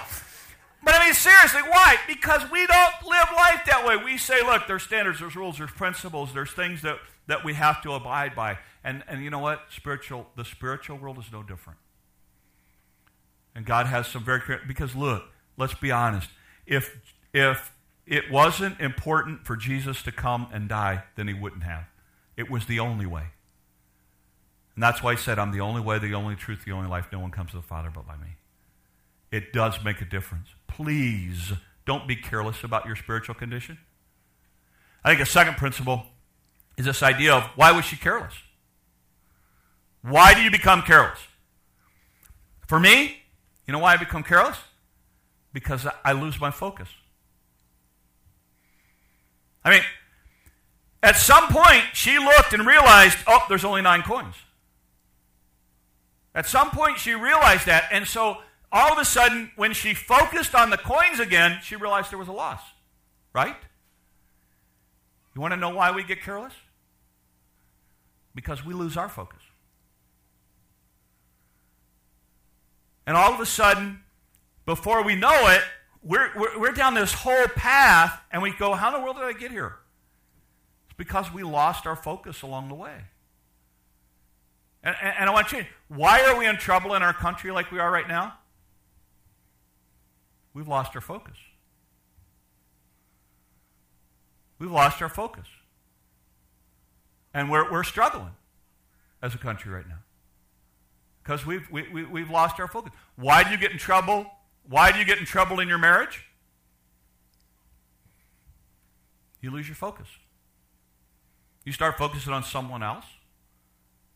But 0.81 0.95
I 0.95 1.05
mean, 1.05 1.13
seriously, 1.13 1.61
why? 1.61 1.97
Because 2.07 2.41
we 2.51 2.65
don't 2.67 2.93
live 3.03 3.27
life 3.35 3.61
that 3.65 3.83
way. 3.85 3.97
We 3.97 4.17
say, 4.17 4.41
look, 4.43 4.65
there's 4.67 4.83
standards, 4.83 5.19
there's 5.19 5.35
rules, 5.35 5.57
there's 5.57 5.71
principles, 5.71 6.33
there's 6.33 6.51
things 6.51 6.81
that, 6.81 6.99
that 7.27 7.43
we 7.43 7.53
have 7.53 7.81
to 7.83 7.93
abide 7.93 8.35
by. 8.35 8.57
And, 8.83 9.03
and 9.07 9.23
you 9.23 9.29
know 9.29 9.39
what? 9.39 9.61
Spiritual, 9.69 10.27
the 10.35 10.45
spiritual 10.45 10.97
world 10.97 11.17
is 11.19 11.31
no 11.31 11.43
different. 11.43 11.79
And 13.55 13.65
God 13.65 13.85
has 13.85 14.07
some 14.07 14.23
very 14.23 14.41
because 14.67 14.95
look, 14.95 15.23
let's 15.57 15.75
be 15.75 15.91
honest. 15.91 16.29
If 16.65 16.97
if 17.33 17.71
it 18.05 18.31
wasn't 18.31 18.79
important 18.79 19.45
for 19.45 19.55
Jesus 19.55 20.01
to 20.03 20.11
come 20.11 20.47
and 20.51 20.67
die, 20.67 21.03
then 21.15 21.27
he 21.27 21.33
wouldn't 21.33 21.63
have. 21.63 21.85
It 22.35 22.49
was 22.49 22.65
the 22.65 22.79
only 22.79 23.05
way. 23.05 23.27
And 24.75 24.81
that's 24.81 25.03
why 25.03 25.13
he 25.13 25.17
said, 25.17 25.37
I'm 25.37 25.51
the 25.51 25.61
only 25.61 25.81
way, 25.81 25.99
the 25.99 26.15
only 26.15 26.35
truth, 26.35 26.65
the 26.65 26.71
only 26.71 26.89
life. 26.89 27.07
No 27.11 27.19
one 27.19 27.31
comes 27.31 27.51
to 27.51 27.57
the 27.57 27.61
Father 27.61 27.91
but 27.93 28.07
by 28.07 28.17
me. 28.17 28.37
It 29.31 29.53
does 29.53 29.83
make 29.83 30.01
a 30.01 30.05
difference. 30.05 30.47
Please 30.67 31.53
don't 31.85 32.07
be 32.07 32.15
careless 32.15 32.63
about 32.63 32.85
your 32.85 32.95
spiritual 32.95 33.35
condition. 33.35 33.77
I 35.03 35.09
think 35.09 35.21
a 35.21 35.29
second 35.29 35.57
principle 35.57 36.07
is 36.77 36.85
this 36.85 37.03
idea 37.03 37.33
of 37.33 37.43
why 37.55 37.71
was 37.71 37.85
she 37.85 37.95
careless? 37.95 38.33
Why 40.01 40.33
do 40.33 40.41
you 40.41 40.51
become 40.51 40.81
careless? 40.81 41.19
For 42.67 42.79
me, 42.79 43.17
you 43.65 43.71
know 43.71 43.79
why 43.79 43.93
I 43.93 43.97
become 43.97 44.23
careless? 44.23 44.57
Because 45.53 45.87
I 46.03 46.13
lose 46.13 46.39
my 46.39 46.51
focus. 46.51 46.89
I 49.63 49.69
mean, 49.69 49.81
at 51.01 51.15
some 51.15 51.47
point, 51.47 51.83
she 51.93 52.17
looked 52.17 52.53
and 52.53 52.65
realized, 52.65 53.17
oh, 53.27 53.45
there's 53.47 53.63
only 53.63 53.81
nine 53.81 54.01
coins. 54.01 54.35
At 56.35 56.47
some 56.47 56.71
point, 56.71 56.97
she 56.97 57.13
realized 57.13 57.67
that. 57.67 57.89
And 57.91 58.07
so, 58.07 58.37
all 58.71 58.91
of 58.91 58.97
a 58.97 59.05
sudden, 59.05 59.51
when 59.55 59.73
she 59.73 59.93
focused 59.93 60.55
on 60.55 60.69
the 60.69 60.77
coins 60.77 61.19
again, 61.19 61.59
she 61.61 61.75
realized 61.75 62.11
there 62.11 62.17
was 62.17 62.27
a 62.27 62.33
loss. 62.33 62.61
Right? 63.33 63.55
You 65.35 65.41
want 65.41 65.53
to 65.53 65.57
know 65.57 65.69
why 65.69 65.91
we 65.91 66.03
get 66.03 66.21
careless? 66.21 66.53
Because 68.35 68.65
we 68.65 68.73
lose 68.73 68.97
our 68.97 69.09
focus. 69.09 69.39
And 73.05 73.17
all 73.17 73.33
of 73.33 73.39
a 73.39 73.45
sudden, 73.45 74.01
before 74.65 75.03
we 75.03 75.15
know 75.15 75.49
it, 75.49 75.61
we're, 76.03 76.31
we're, 76.35 76.59
we're, 76.59 76.71
down 76.71 76.93
this 76.93 77.13
whole 77.13 77.47
path, 77.47 78.19
and 78.31 78.41
we 78.41 78.51
go, 78.51 78.73
How 78.73 78.93
in 78.93 78.93
the 78.93 78.99
world 78.99 79.17
did 79.17 79.25
I 79.25 79.33
get 79.33 79.51
here? 79.51 79.77
It's 80.85 80.97
because 80.97 81.31
we 81.33 81.43
lost 81.43 81.85
our 81.85 81.95
focus 81.95 82.41
along 82.41 82.69
the 82.69 82.75
way. 82.75 82.95
And, 84.83 84.95
and, 85.01 85.15
and 85.19 85.29
I 85.29 85.33
want 85.33 85.47
change. 85.47 85.67
Why 85.87 86.23
are 86.25 86.37
we 86.37 86.45
in 86.45 86.57
trouble 86.57 86.93
in 86.93 87.01
our 87.01 87.13
country 87.13 87.51
like 87.51 87.71
we 87.71 87.79
are 87.79 87.89
right 87.89 88.07
now? 88.07 88.33
We've 90.53 90.67
lost 90.67 90.95
our 90.95 91.01
focus. 91.01 91.37
We've 94.63 94.71
lost 94.71 95.01
our 95.01 95.09
focus. 95.09 95.43
And 97.33 97.51
we're, 97.51 97.69
we're 97.69 97.83
struggling 97.83 98.31
as 99.21 99.35
a 99.35 99.37
country 99.37 99.69
right 99.69 99.85
now 99.85 99.97
because 101.21 101.45
we've, 101.45 101.69
we, 101.69 101.89
we, 101.89 102.05
we've 102.05 102.29
lost 102.29 102.61
our 102.61 102.69
focus. 102.69 102.93
Why 103.17 103.43
do 103.43 103.49
you 103.49 103.57
get 103.57 103.73
in 103.73 103.77
trouble? 103.77 104.25
Why 104.69 104.93
do 104.93 104.99
you 104.99 105.03
get 105.03 105.17
in 105.17 105.25
trouble 105.25 105.59
in 105.59 105.67
your 105.67 105.79
marriage? 105.79 106.23
You 109.41 109.51
lose 109.51 109.67
your 109.67 109.75
focus. 109.75 110.07
You 111.65 111.73
start 111.73 111.97
focusing 111.97 112.31
on 112.31 112.45
someone 112.45 112.83
else. 112.83 113.05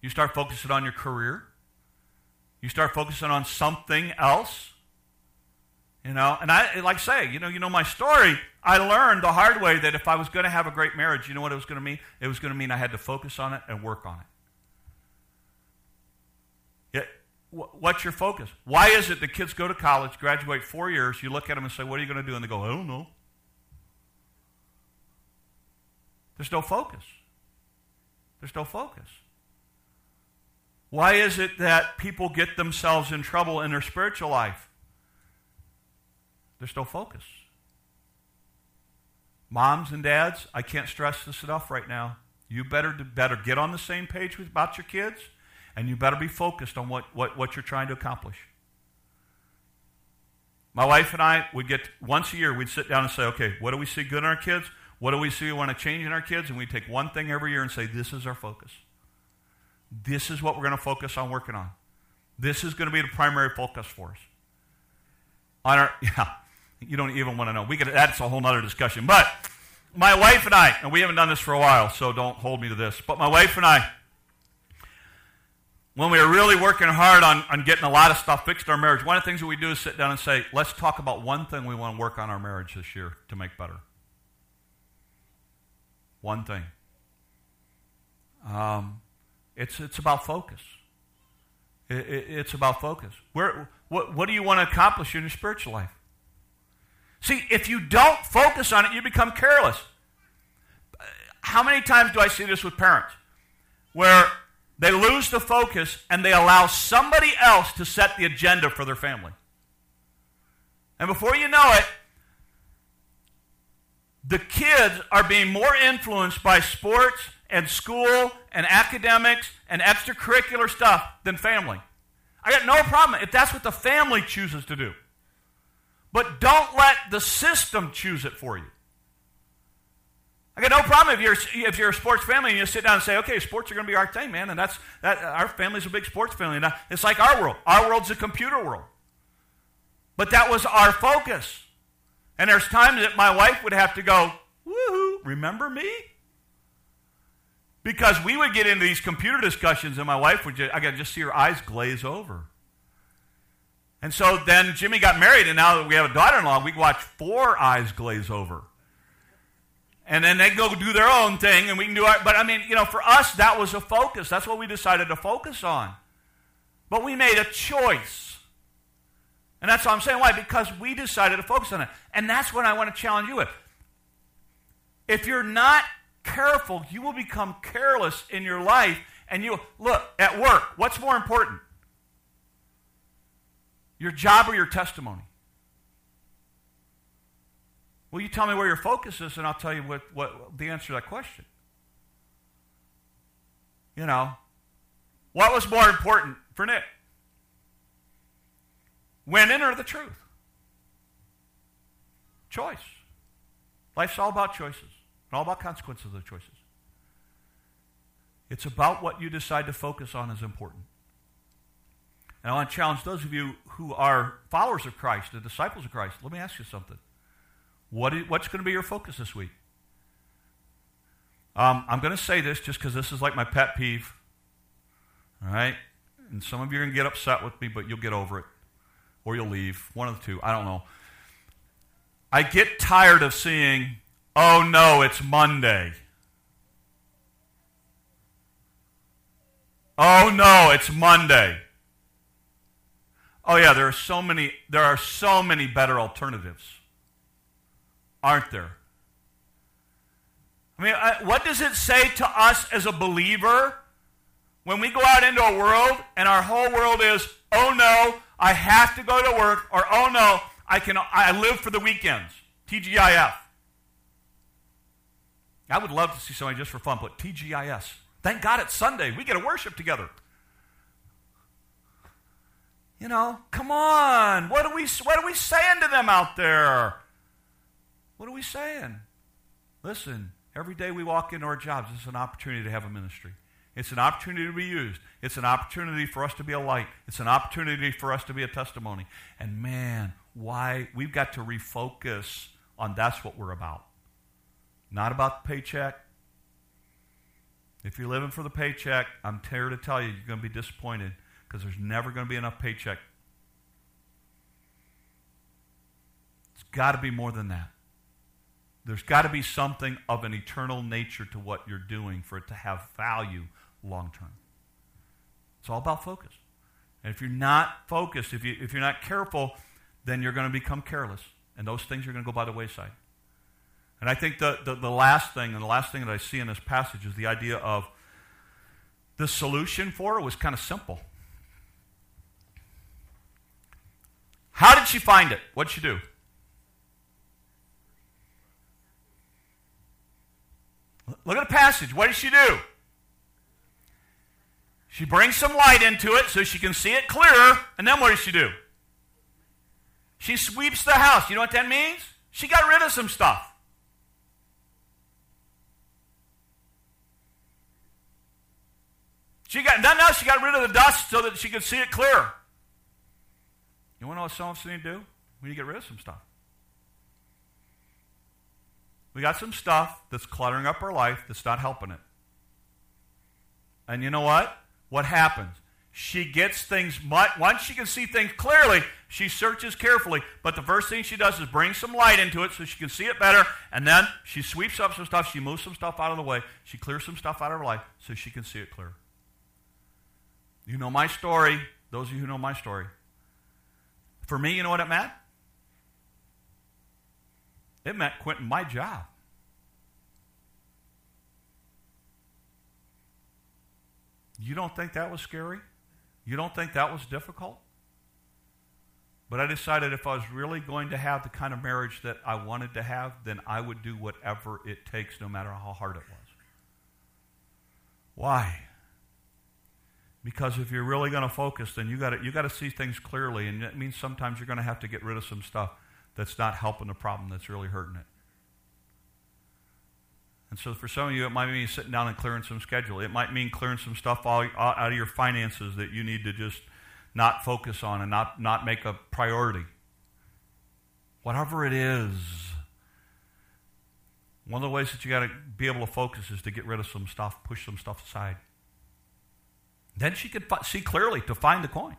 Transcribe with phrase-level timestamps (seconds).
[0.01, 1.43] You start focusing on your career.
[2.61, 4.71] You start focusing on something else.
[6.07, 8.39] You know, and I like say, you know, you know my story.
[8.63, 11.27] I learned the hard way that if I was going to have a great marriage,
[11.27, 11.99] you know what it was going to mean?
[12.21, 14.25] It was going to mean I had to focus on it and work on it.
[17.49, 18.49] what's your focus?
[18.65, 21.63] Why is it the kids go to college, graduate four years, you look at them
[21.63, 22.35] and say, What are you going to do?
[22.35, 23.07] And they go, I don't know.
[26.37, 27.03] There's no focus.
[28.39, 29.07] There's no focus.
[30.89, 34.69] Why is it that people get themselves in trouble in their spiritual life?
[36.59, 37.23] There's no focus.
[39.49, 42.17] Moms and dads, I can't stress this enough right now.
[42.49, 45.21] You better better get on the same page with, about your kids
[45.77, 48.37] and you better be focused on what, what, what you're trying to accomplish.
[50.73, 53.55] My wife and I would get, once a year, we'd sit down and say, okay,
[53.59, 54.65] what do we see good in our kids?
[54.99, 56.49] What do we see we want to change in our kids?
[56.49, 58.71] And we take one thing every year and say, this is our focus.
[59.91, 61.69] This is what we're going to focus on working on.
[62.39, 64.17] This is going to be the primary focus for us.
[65.63, 66.27] On our, yeah,
[66.81, 67.63] you don't even want to know.
[67.63, 69.05] We could, that's a whole other discussion.
[69.05, 69.27] But
[69.95, 72.61] my wife and I, and we haven't done this for a while, so don't hold
[72.61, 73.89] me to this, but my wife and I,
[75.95, 78.71] when we are really working hard on, on getting a lot of stuff fixed in
[78.71, 80.71] our marriage, one of the things that we do is sit down and say, let's
[80.73, 83.57] talk about one thing we want to work on our marriage this year to make
[83.57, 83.77] better.
[86.21, 86.61] One thing.
[88.47, 89.01] Um,
[89.55, 90.61] it's, it's about focus.
[91.89, 93.13] It, it, it's about focus.
[93.33, 95.96] Where, what, what do you want to accomplish in your spiritual life?
[97.27, 99.75] See, if you don't focus on it, you become careless.
[101.41, 103.11] How many times do I see this with parents?
[103.91, 104.27] Where
[104.79, 108.95] they lose the focus and they allow somebody else to set the agenda for their
[108.95, 109.33] family.
[111.01, 111.83] And before you know it,
[114.25, 121.05] the kids are being more influenced by sports and school and academics and extracurricular stuff
[121.25, 121.81] than family.
[122.41, 124.93] I got no problem if that's what the family chooses to do.
[126.17, 128.63] But don't let the system choose it for you.
[130.55, 132.95] I got no problem if you're if you're a sports family and you sit down
[132.95, 135.19] and say, okay, sports are going to be our thing, man, and that's that.
[135.19, 136.59] Our family's a big sports family.
[136.59, 137.57] Now, it's like our world.
[137.67, 138.85] Our world's a computer world.
[140.15, 141.61] But that was our focus.
[142.39, 144.31] And there's times that my wife would have to go,
[144.67, 145.87] woohoo, remember me?
[147.83, 150.95] Because we would get into these computer discussions, and my wife would just, I could
[150.95, 152.47] just see her eyes glaze over.
[154.01, 156.63] And so then Jimmy got married, and now that we have a daughter in law,
[156.63, 158.63] we watch four eyes glaze over.
[160.05, 162.43] And then they go do their own thing and we can do our but i
[162.43, 164.29] mean you know for us that was a focus.
[164.29, 165.93] That's what we decided to focus on.
[166.89, 168.37] But we made a choice.
[169.61, 170.19] And that's what i'm saying.
[170.19, 170.31] Why?
[170.31, 171.89] Because we decided to focus on it.
[172.13, 173.49] And that's what i want to challenge you with.
[175.09, 175.83] If you're not
[176.23, 181.15] careful you will become careless in your life and you look at work what's more
[181.15, 181.59] important
[183.99, 185.23] your job or your testimony
[188.11, 190.69] well, you tell me where your focus is, and I'll tell you what, what the
[190.69, 191.45] answer to that question.
[193.95, 194.31] You know,
[195.33, 196.83] what was more important for Nick?
[199.25, 200.17] Winning or the truth?
[202.49, 202.77] Choice.
[203.95, 204.81] Life's all about choices
[205.29, 206.49] and all about consequences of the choices.
[208.49, 210.83] It's about what you decide to focus on is important.
[212.47, 215.83] And I want to challenge those of you who are followers of Christ, the disciples
[215.83, 216.15] of Christ.
[216.23, 216.97] Let me ask you something.
[217.89, 219.49] What is, what's going to be your focus this week?
[221.57, 224.13] Um, I'm going to say this just because this is like my pet peeve.
[225.45, 225.75] All right?
[226.31, 228.39] And some of you are going to get upset with me, but you'll get over
[228.39, 228.45] it.
[229.25, 229.89] Or you'll leave.
[229.93, 230.39] One of the two.
[230.41, 230.83] I don't know.
[232.31, 233.97] I get tired of seeing,
[234.37, 235.91] oh no, it's Monday.
[239.97, 241.57] Oh no, it's Monday.
[243.47, 246.77] Oh yeah, there are so many there are so many better alternatives
[248.23, 248.71] aren't there?
[250.79, 253.73] I mean, I, what does it say to us as a believer
[254.63, 258.53] when we go out into a world and our whole world is, oh no, I
[258.53, 262.33] have to go to work, or oh no, I can I live for the weekends.
[262.69, 263.33] TGIF.
[265.69, 267.93] I would love to see somebody just for fun put TGIS.
[268.21, 269.15] Thank God it's Sunday.
[269.15, 270.09] We get to worship together.
[272.99, 274.49] You know, come on.
[274.49, 276.95] What are we what are we saying to them out there?
[278.17, 278.97] What are we saying?
[279.83, 283.31] Listen, every day we walk into our jobs, it's an opportunity to have a ministry.
[283.75, 284.99] It's an opportunity to be used.
[285.21, 286.87] It's an opportunity for us to be a light.
[287.07, 289.05] It's an opportunity for us to be a testimony.
[289.39, 292.47] And man, why we've got to refocus
[292.79, 293.85] on that's what we're about.
[294.89, 295.99] Not about the paycheck.
[297.83, 300.53] If you're living for the paycheck, I'm here to tell you, you're going to be
[300.53, 301.13] disappointed
[301.47, 302.99] because there's never going to be enough paycheck.
[306.53, 307.69] It's got to be more than that.
[308.85, 312.47] There's got to be something of an eternal nature to what you're doing for it
[312.47, 313.43] to have value
[313.83, 314.31] long term.
[315.59, 316.31] It's all about focus.
[317.03, 319.51] And if you're not focused, if, you, if you're not careful,
[320.05, 321.21] then you're going to become careless.
[321.57, 322.91] And those things are going to go by the wayside.
[323.99, 326.39] And I think the, the, the last thing, and the last thing that I see
[326.39, 327.87] in this passage is the idea of
[329.17, 331.01] the solution for it was kind of simple.
[334.57, 335.39] How did she find it?
[335.53, 335.99] What did she do?
[341.25, 341.93] Look at the passage.
[341.93, 342.57] What does she do?
[344.87, 347.59] She brings some light into it so she can see it clearer.
[347.77, 348.49] And then what does she do?
[350.17, 351.29] She sweeps the house.
[351.29, 351.99] You know what that means?
[352.31, 353.47] She got rid of some stuff.
[359.49, 360.17] She got nothing else.
[360.17, 362.33] She got rid of the dust so that she could see it clearer.
[363.99, 365.05] You want to know what some of need to do?
[365.41, 366.19] We need to get rid of some stuff.
[369.13, 371.99] We got some stuff that's cluttering up our life that's not helping it.
[373.87, 374.55] And you know what?
[374.89, 375.55] What happens?
[375.91, 376.99] She gets things,
[377.39, 380.21] once she can see things clearly, she searches carefully.
[380.43, 382.89] But the first thing she does is bring some light into it so she can
[382.89, 383.43] see it better.
[383.71, 385.31] And then she sweeps up some stuff.
[385.31, 386.41] She moves some stuff out of the way.
[386.63, 388.93] She clears some stuff out of her life so she can see it clear.
[390.67, 391.59] You know my story.
[391.89, 392.85] Those of you who know my story.
[394.27, 395.11] For me, you know what it meant?
[397.85, 399.05] It meant quitting my job.
[404.37, 405.59] You don't think that was scary?
[406.25, 407.57] You don't think that was difficult?
[409.29, 412.17] But I decided if I was really going to have the kind of marriage that
[412.25, 415.95] I wanted to have, then I would do whatever it takes, no matter how hard
[415.95, 416.29] it was.
[418.15, 418.66] Why?
[420.27, 422.99] Because if you're really going to focus, then you got you got to see things
[422.99, 425.71] clearly, and it means sometimes you're going to have to get rid of some stuff
[426.17, 428.05] that's not helping the problem, that's really hurting it.
[430.49, 432.99] And so for some of you, it might mean sitting down and clearing some schedule.
[432.99, 436.59] It might mean clearing some stuff out of your finances that you need to just
[437.15, 439.63] not focus on and not, not make a priority.
[441.23, 442.11] Whatever it is,
[444.45, 446.65] one of the ways that you got to be able to focus is to get
[446.65, 448.35] rid of some stuff, push some stuff aside.
[449.97, 451.97] Then she could see clearly to find the coin.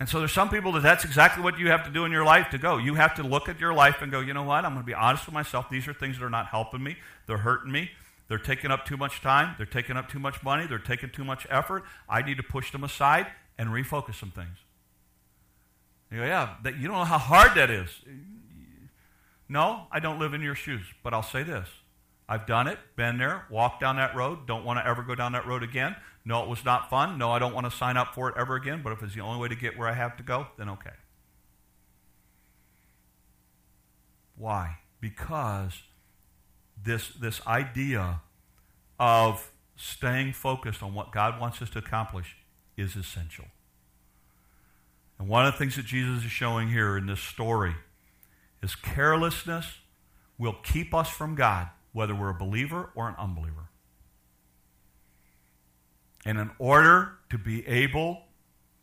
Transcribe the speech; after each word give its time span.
And 0.00 0.08
so 0.08 0.18
there's 0.18 0.32
some 0.32 0.48
people 0.48 0.72
that 0.72 0.82
that's 0.82 1.04
exactly 1.04 1.44
what 1.44 1.58
you 1.58 1.68
have 1.68 1.84
to 1.84 1.90
do 1.90 2.04
in 2.04 2.10
your 2.10 2.24
life 2.24 2.50
to 2.50 2.58
go. 2.58 2.76
You 2.78 2.94
have 2.94 3.14
to 3.16 3.22
look 3.22 3.48
at 3.48 3.60
your 3.60 3.72
life 3.72 4.02
and 4.02 4.10
go, 4.10 4.20
you 4.20 4.34
know 4.34 4.42
what? 4.42 4.64
I'm 4.64 4.72
going 4.72 4.82
to 4.82 4.86
be 4.86 4.94
honest 4.94 5.26
with 5.26 5.34
myself. 5.34 5.70
These 5.70 5.86
are 5.86 5.94
things 5.94 6.18
that 6.18 6.24
are 6.24 6.30
not 6.30 6.46
helping 6.46 6.82
me. 6.82 6.96
They're 7.26 7.38
hurting 7.38 7.70
me. 7.70 7.92
They're 8.26 8.38
taking 8.38 8.70
up 8.70 8.84
too 8.84 8.96
much 8.96 9.20
time. 9.20 9.54
They're 9.58 9.66
taking 9.66 9.96
up 9.96 10.08
too 10.08 10.18
much 10.18 10.42
money. 10.42 10.66
They're 10.66 10.78
taking 10.78 11.10
too 11.10 11.22
much 11.22 11.46
effort. 11.50 11.84
I 12.08 12.22
need 12.22 12.38
to 12.38 12.42
push 12.42 12.72
them 12.72 12.82
aside 12.82 13.26
and 13.58 13.68
refocus 13.68 14.14
some 14.14 14.30
things. 14.30 14.56
You 16.10 16.18
go, 16.18 16.24
yeah, 16.24 16.54
that, 16.62 16.78
you 16.78 16.88
don't 16.88 16.96
know 16.96 17.04
how 17.04 17.18
hard 17.18 17.54
that 17.54 17.70
is. 17.70 17.90
No, 19.48 19.86
I 19.92 20.00
don't 20.00 20.18
live 20.18 20.34
in 20.34 20.40
your 20.40 20.54
shoes, 20.54 20.86
but 21.04 21.14
I'll 21.14 21.22
say 21.22 21.42
this. 21.42 21.68
I've 22.32 22.46
done 22.46 22.66
it, 22.66 22.78
been 22.96 23.18
there, 23.18 23.44
walked 23.50 23.82
down 23.82 23.96
that 23.96 24.16
road, 24.16 24.46
don't 24.46 24.64
want 24.64 24.78
to 24.78 24.86
ever 24.86 25.02
go 25.02 25.14
down 25.14 25.32
that 25.32 25.46
road 25.46 25.62
again. 25.62 25.96
No, 26.24 26.42
it 26.42 26.48
was 26.48 26.64
not 26.64 26.88
fun. 26.88 27.18
No, 27.18 27.30
I 27.30 27.38
don't 27.38 27.52
want 27.52 27.70
to 27.70 27.76
sign 27.76 27.98
up 27.98 28.14
for 28.14 28.26
it 28.30 28.34
ever 28.38 28.56
again, 28.56 28.80
but 28.82 28.90
if 28.94 29.02
it's 29.02 29.14
the 29.14 29.20
only 29.20 29.38
way 29.38 29.48
to 29.48 29.54
get 29.54 29.76
where 29.76 29.86
I 29.86 29.92
have 29.92 30.16
to 30.16 30.22
go, 30.22 30.46
then 30.56 30.70
okay. 30.70 30.94
Why? 34.34 34.78
Because 34.98 35.82
this, 36.82 37.08
this 37.08 37.46
idea 37.46 38.22
of 38.98 39.52
staying 39.76 40.32
focused 40.32 40.82
on 40.82 40.94
what 40.94 41.12
God 41.12 41.38
wants 41.38 41.60
us 41.60 41.68
to 41.68 41.80
accomplish 41.80 42.36
is 42.78 42.96
essential. 42.96 43.44
And 45.18 45.28
one 45.28 45.44
of 45.44 45.52
the 45.52 45.58
things 45.58 45.76
that 45.76 45.84
Jesus 45.84 46.24
is 46.24 46.30
showing 46.30 46.70
here 46.70 46.96
in 46.96 47.04
this 47.04 47.20
story 47.20 47.74
is 48.62 48.74
carelessness 48.74 49.80
will 50.38 50.56
keep 50.62 50.94
us 50.94 51.10
from 51.10 51.34
God, 51.34 51.68
whether 51.92 52.14
we're 52.14 52.30
a 52.30 52.34
believer 52.34 52.90
or 52.94 53.08
an 53.08 53.14
unbeliever. 53.18 53.68
And 56.24 56.38
in 56.38 56.50
order 56.58 57.14
to 57.30 57.38
be 57.38 57.66
able 57.66 58.22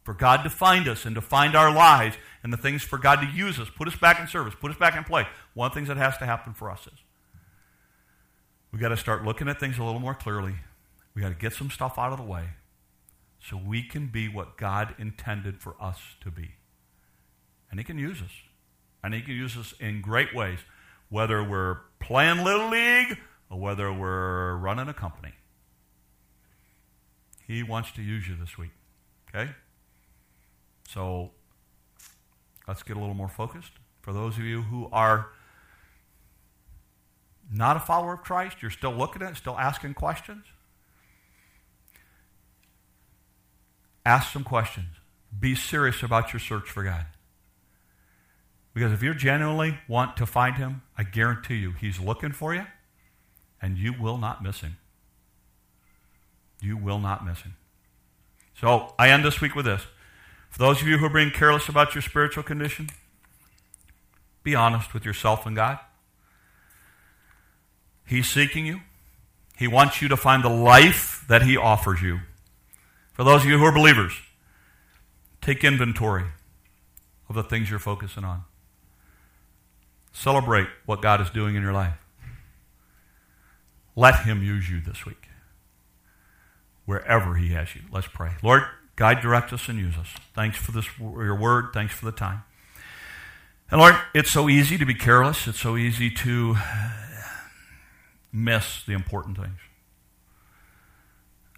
for 0.04 0.14
God 0.14 0.44
to 0.44 0.50
find 0.50 0.88
us 0.88 1.06
and 1.06 1.16
to 1.16 1.22
find 1.22 1.56
our 1.56 1.74
lives 1.74 2.18
and 2.44 2.52
the 2.52 2.58
things 2.58 2.84
for 2.84 2.98
God 2.98 3.22
to 3.22 3.28
use 3.28 3.60
us, 3.60 3.70
put 3.70 3.88
us 3.88 3.96
back 3.96 4.20
in 4.20 4.28
service, 4.28 4.54
put 4.60 4.72
us 4.72 4.78
back 4.78 4.96
in 4.96 5.04
play, 5.04 5.28
one 5.54 5.68
of 5.68 5.74
the 5.74 5.76
things 5.76 5.88
that 5.88 5.98
has 5.98 6.18
to 6.18 6.26
happen 6.26 6.54
for 6.54 6.70
us 6.70 6.88
is 6.88 7.00
we've 8.72 8.82
got 8.82 8.90
to 8.90 8.98
start 8.98 9.24
looking 9.24 9.48
at 9.48 9.60
things 9.60 9.78
a 9.78 9.84
little 9.84 10.00
more 10.00 10.16
clearly. 10.16 10.56
We've 11.14 11.24
got 11.24 11.30
to 11.30 11.36
get 11.36 11.54
some 11.54 11.70
stuff 11.70 11.98
out 11.98 12.12
of 12.12 12.18
the 12.18 12.24
way 12.24 12.50
so 13.40 13.58
we 13.58 13.84
can 13.84 14.08
be 14.08 14.28
what 14.28 14.58
God 14.58 14.96
intended 14.98 15.62
for 15.62 15.76
us 15.82 16.00
to 16.22 16.32
be. 16.32 16.52
And 17.72 17.80
He 17.80 17.84
can 17.84 17.98
use 17.98 18.22
us. 18.22 18.32
And 19.04 19.14
He 19.14 19.22
can 19.22 19.34
use 19.34 19.56
us 19.58 19.74
in 19.80 20.02
great 20.02 20.36
ways, 20.36 20.60
whether 21.10 21.44
we're 21.44 21.78
playing 22.10 22.44
Little 22.44 22.70
League 22.70 23.20
or 23.52 23.60
whether 23.60 23.94
we're 23.94 24.56
running 24.56 24.88
a 24.88 24.94
company. 24.96 25.32
He 27.46 27.62
wants 27.62 27.92
to 27.92 28.02
use 28.02 28.28
you 28.28 28.36
this 28.36 28.58
week. 28.58 28.72
Okay? 29.30 29.52
So 30.90 31.30
let's 32.68 32.82
get 32.82 32.98
a 32.98 33.00
little 33.00 33.14
more 33.14 33.30
focused. 33.30 33.74
For 34.02 34.12
those 34.12 34.38
of 34.38 34.44
you 34.44 34.64
who 34.64 34.90
are 34.92 35.28
not 37.54 37.78
a 37.78 37.80
follower 37.80 38.14
of 38.14 38.24
Christ, 38.24 38.58
you're 38.64 38.72
still 38.72 38.94
looking 38.94 39.22
at 39.22 39.34
it, 39.34 39.38
still 39.38 39.58
asking 39.58 39.94
questions. 39.94 40.46
Ask 44.04 44.34
some 44.34 44.44
questions. 44.44 44.88
Be 45.40 45.54
serious 45.54 46.02
about 46.02 46.34
your 46.34 46.40
search 46.40 46.72
for 46.72 46.82
God. 46.82 47.06
Because 48.74 48.92
if 48.92 49.02
you 49.02 49.14
genuinely 49.14 49.80
want 49.88 50.16
to 50.18 50.26
find 50.26 50.58
Him, 50.58 50.82
I 50.98 51.04
guarantee 51.04 51.56
you, 51.56 51.72
He's 51.72 52.00
looking 52.00 52.32
for 52.32 52.54
you, 52.54 52.66
and 53.62 53.78
you 53.78 53.94
will 53.94 54.18
not 54.18 54.44
miss 54.44 54.62
Him. 54.62 54.78
You 56.62 56.78
will 56.78 57.00
not 57.00 57.26
miss 57.26 57.42
Him. 57.42 57.56
So 58.60 58.94
I 59.00 59.10
end 59.10 59.24
this 59.26 59.42
week 59.42 59.56
with 59.56 59.66
this. 59.66 59.84
For 60.50 60.60
those 60.60 60.82
of 60.82 60.88
you 60.88 60.98
who 60.98 61.06
are 61.06 61.14
being 61.14 61.32
careless 61.32 61.70
about 61.70 61.96
your 61.96 62.02
spiritual 62.02 62.44
condition, 62.44 62.90
be 64.44 64.56
honest 64.56 64.94
with 64.94 65.06
yourself 65.06 65.46
and 65.46 65.56
God. 65.56 65.80
He's 68.06 68.30
seeking 68.30 68.66
you. 68.66 68.82
He 69.58 69.68
wants 69.68 70.02
you 70.02 70.08
to 70.08 70.18
find 70.18 70.44
the 70.44 70.50
life 70.50 71.26
that 71.28 71.44
He 71.44 71.56
offers 71.56 72.02
you. 72.02 72.22
For 73.14 73.24
those 73.24 73.44
of 73.44 73.50
you 73.50 73.60
who 73.60 73.66
are 73.66 73.74
believers, 73.74 74.14
take 75.42 75.64
inventory 75.64 76.26
of 77.28 77.36
the 77.36 77.44
things 77.44 77.70
you're 77.70 77.78
focusing 77.78 78.24
on. 78.24 78.44
Celebrate 80.12 80.68
what 80.86 81.02
God 81.02 81.22
is 81.22 81.30
doing 81.30 81.56
in 81.56 81.62
your 81.62 81.74
life. 81.74 81.98
Let 83.96 84.22
Him 84.22 84.44
use 84.44 84.70
you 84.70 84.82
this 84.82 85.06
week, 85.06 85.28
wherever 86.86 87.36
He 87.36 87.50
has 87.50 87.76
you. 87.76 87.82
Let's 87.92 88.08
pray. 88.08 88.32
Lord, 88.42 88.64
guide, 88.96 89.22
direct 89.22 89.52
us, 89.54 89.68
and 89.68 89.78
use 89.78 89.98
us. 89.98 90.10
Thanks 90.34 90.58
for 90.58 90.72
this, 90.72 90.86
your 91.00 91.36
word. 91.36 91.68
Thanks 91.74 91.94
for 91.94 92.06
the 92.06 92.12
time. 92.12 92.44
And 93.72 93.80
Lord, 93.80 93.96
it's 94.14 94.32
so 94.32 94.50
easy 94.50 94.78
to 94.78 94.86
be 94.86 94.96
careless. 94.96 95.48
It's 95.48 95.60
so 95.60 95.78
easy 95.78 96.10
to 96.10 96.56
miss 98.32 98.84
the 98.84 98.94
important 98.94 99.38
things. 99.38 99.60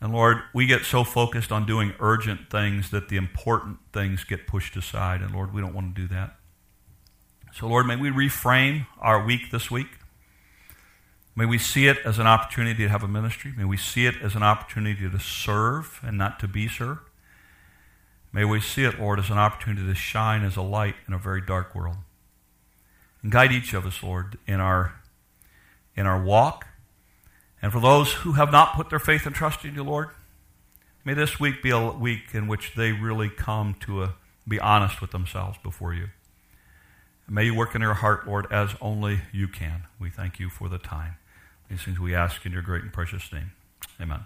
And 0.02 0.12
Lord, 0.12 0.40
we 0.54 0.66
get 0.66 0.84
so 0.84 1.04
focused 1.04 1.52
on 1.52 1.66
doing 1.66 1.94
urgent 2.00 2.50
things 2.50 2.90
that 2.90 3.10
the 3.10 3.18
important 3.18 3.78
things 3.94 4.24
get 4.24 4.48
pushed 4.48 4.76
aside. 4.76 5.22
And 5.22 5.32
Lord, 5.32 5.54
we 5.54 5.62
don't 5.62 5.76
want 5.76 5.96
to 5.96 6.02
do 6.02 6.08
that. 6.08 6.38
So, 7.54 7.68
Lord, 7.68 7.86
may 7.86 7.96
we 7.96 8.10
reframe 8.10 8.88
our 9.00 9.24
week 9.24 9.52
this 9.52 9.70
week. 9.70 9.88
May 11.36 11.46
we 11.46 11.58
see 11.58 11.88
it 11.88 11.98
as 12.06 12.20
an 12.20 12.28
opportunity 12.28 12.84
to 12.84 12.90
have 12.90 13.04
a 13.04 13.08
ministry. 13.08 13.54
May 13.56 13.66
we 13.66 13.78
see 13.78 14.06
it 14.06 14.16
as 14.22 14.36
an 14.36 14.44
opportunity 14.44 15.10
to 15.10 15.20
serve 15.20 16.00
and 16.04 16.18
not 16.18 16.40
to 16.40 16.48
be 16.48 16.68
served. 16.68 17.02
May 18.34 18.46
we 18.46 18.62
see 18.62 18.84
it, 18.84 19.00
Lord, 19.00 19.20
as 19.20 19.30
an 19.30 19.38
opportunity 19.38 19.86
to 19.86 19.96
shine 19.96 20.44
as 20.44 20.56
a 20.56 20.62
light 20.62 20.96
in 21.08 21.14
a 21.14 21.18
very 21.18 21.42
dark 21.42 21.76
world. 21.76 21.98
And 23.22 23.32
guide 23.32 23.52
each 23.52 23.74
of 23.74 23.86
us, 23.86 24.02
Lord, 24.02 24.38
in 24.48 24.60
our, 24.60 24.96
in 25.96 26.06
our 26.06 26.22
walk 26.22 26.68
and 27.62 27.72
for 27.72 27.80
those 27.80 28.12
who 28.14 28.34
have 28.34 28.52
not 28.52 28.76
put 28.76 28.90
their 28.90 29.00
faith 29.00 29.26
and 29.26 29.36
trust 29.36 29.64
in 29.64 29.76
you, 29.76 29.84
Lord, 29.84 30.10
may 31.06 31.14
this 31.14 31.40
week 31.40 31.62
be 31.62 31.70
a 31.70 31.92
week 31.92 32.34
in 32.34 32.48
which 32.48 32.74
they 32.76 32.92
really 32.92 33.30
come 33.30 33.76
to 33.82 34.04
a, 34.04 34.16
be 34.48 34.60
honest 34.60 35.00
with 35.00 35.12
themselves 35.12 35.58
before 35.62 35.94
you. 35.94 36.08
May 37.32 37.46
you 37.46 37.56
work 37.56 37.76
in 37.76 37.80
their 37.80 37.94
heart, 37.94 38.28
Lord, 38.28 38.46
as 38.52 38.76
only 38.82 39.22
you 39.32 39.48
can. 39.48 39.84
We 39.98 40.10
thank 40.10 40.38
you 40.38 40.50
for 40.50 40.68
the 40.68 40.78
time. 40.78 41.16
These 41.70 41.84
things 41.84 41.98
we 41.98 42.14
ask 42.14 42.46
in 42.46 42.52
your 42.52 42.62
great 42.62 42.84
and 42.84 42.92
precious 42.92 43.32
name. 43.32 43.54
Amen. 44.02 44.26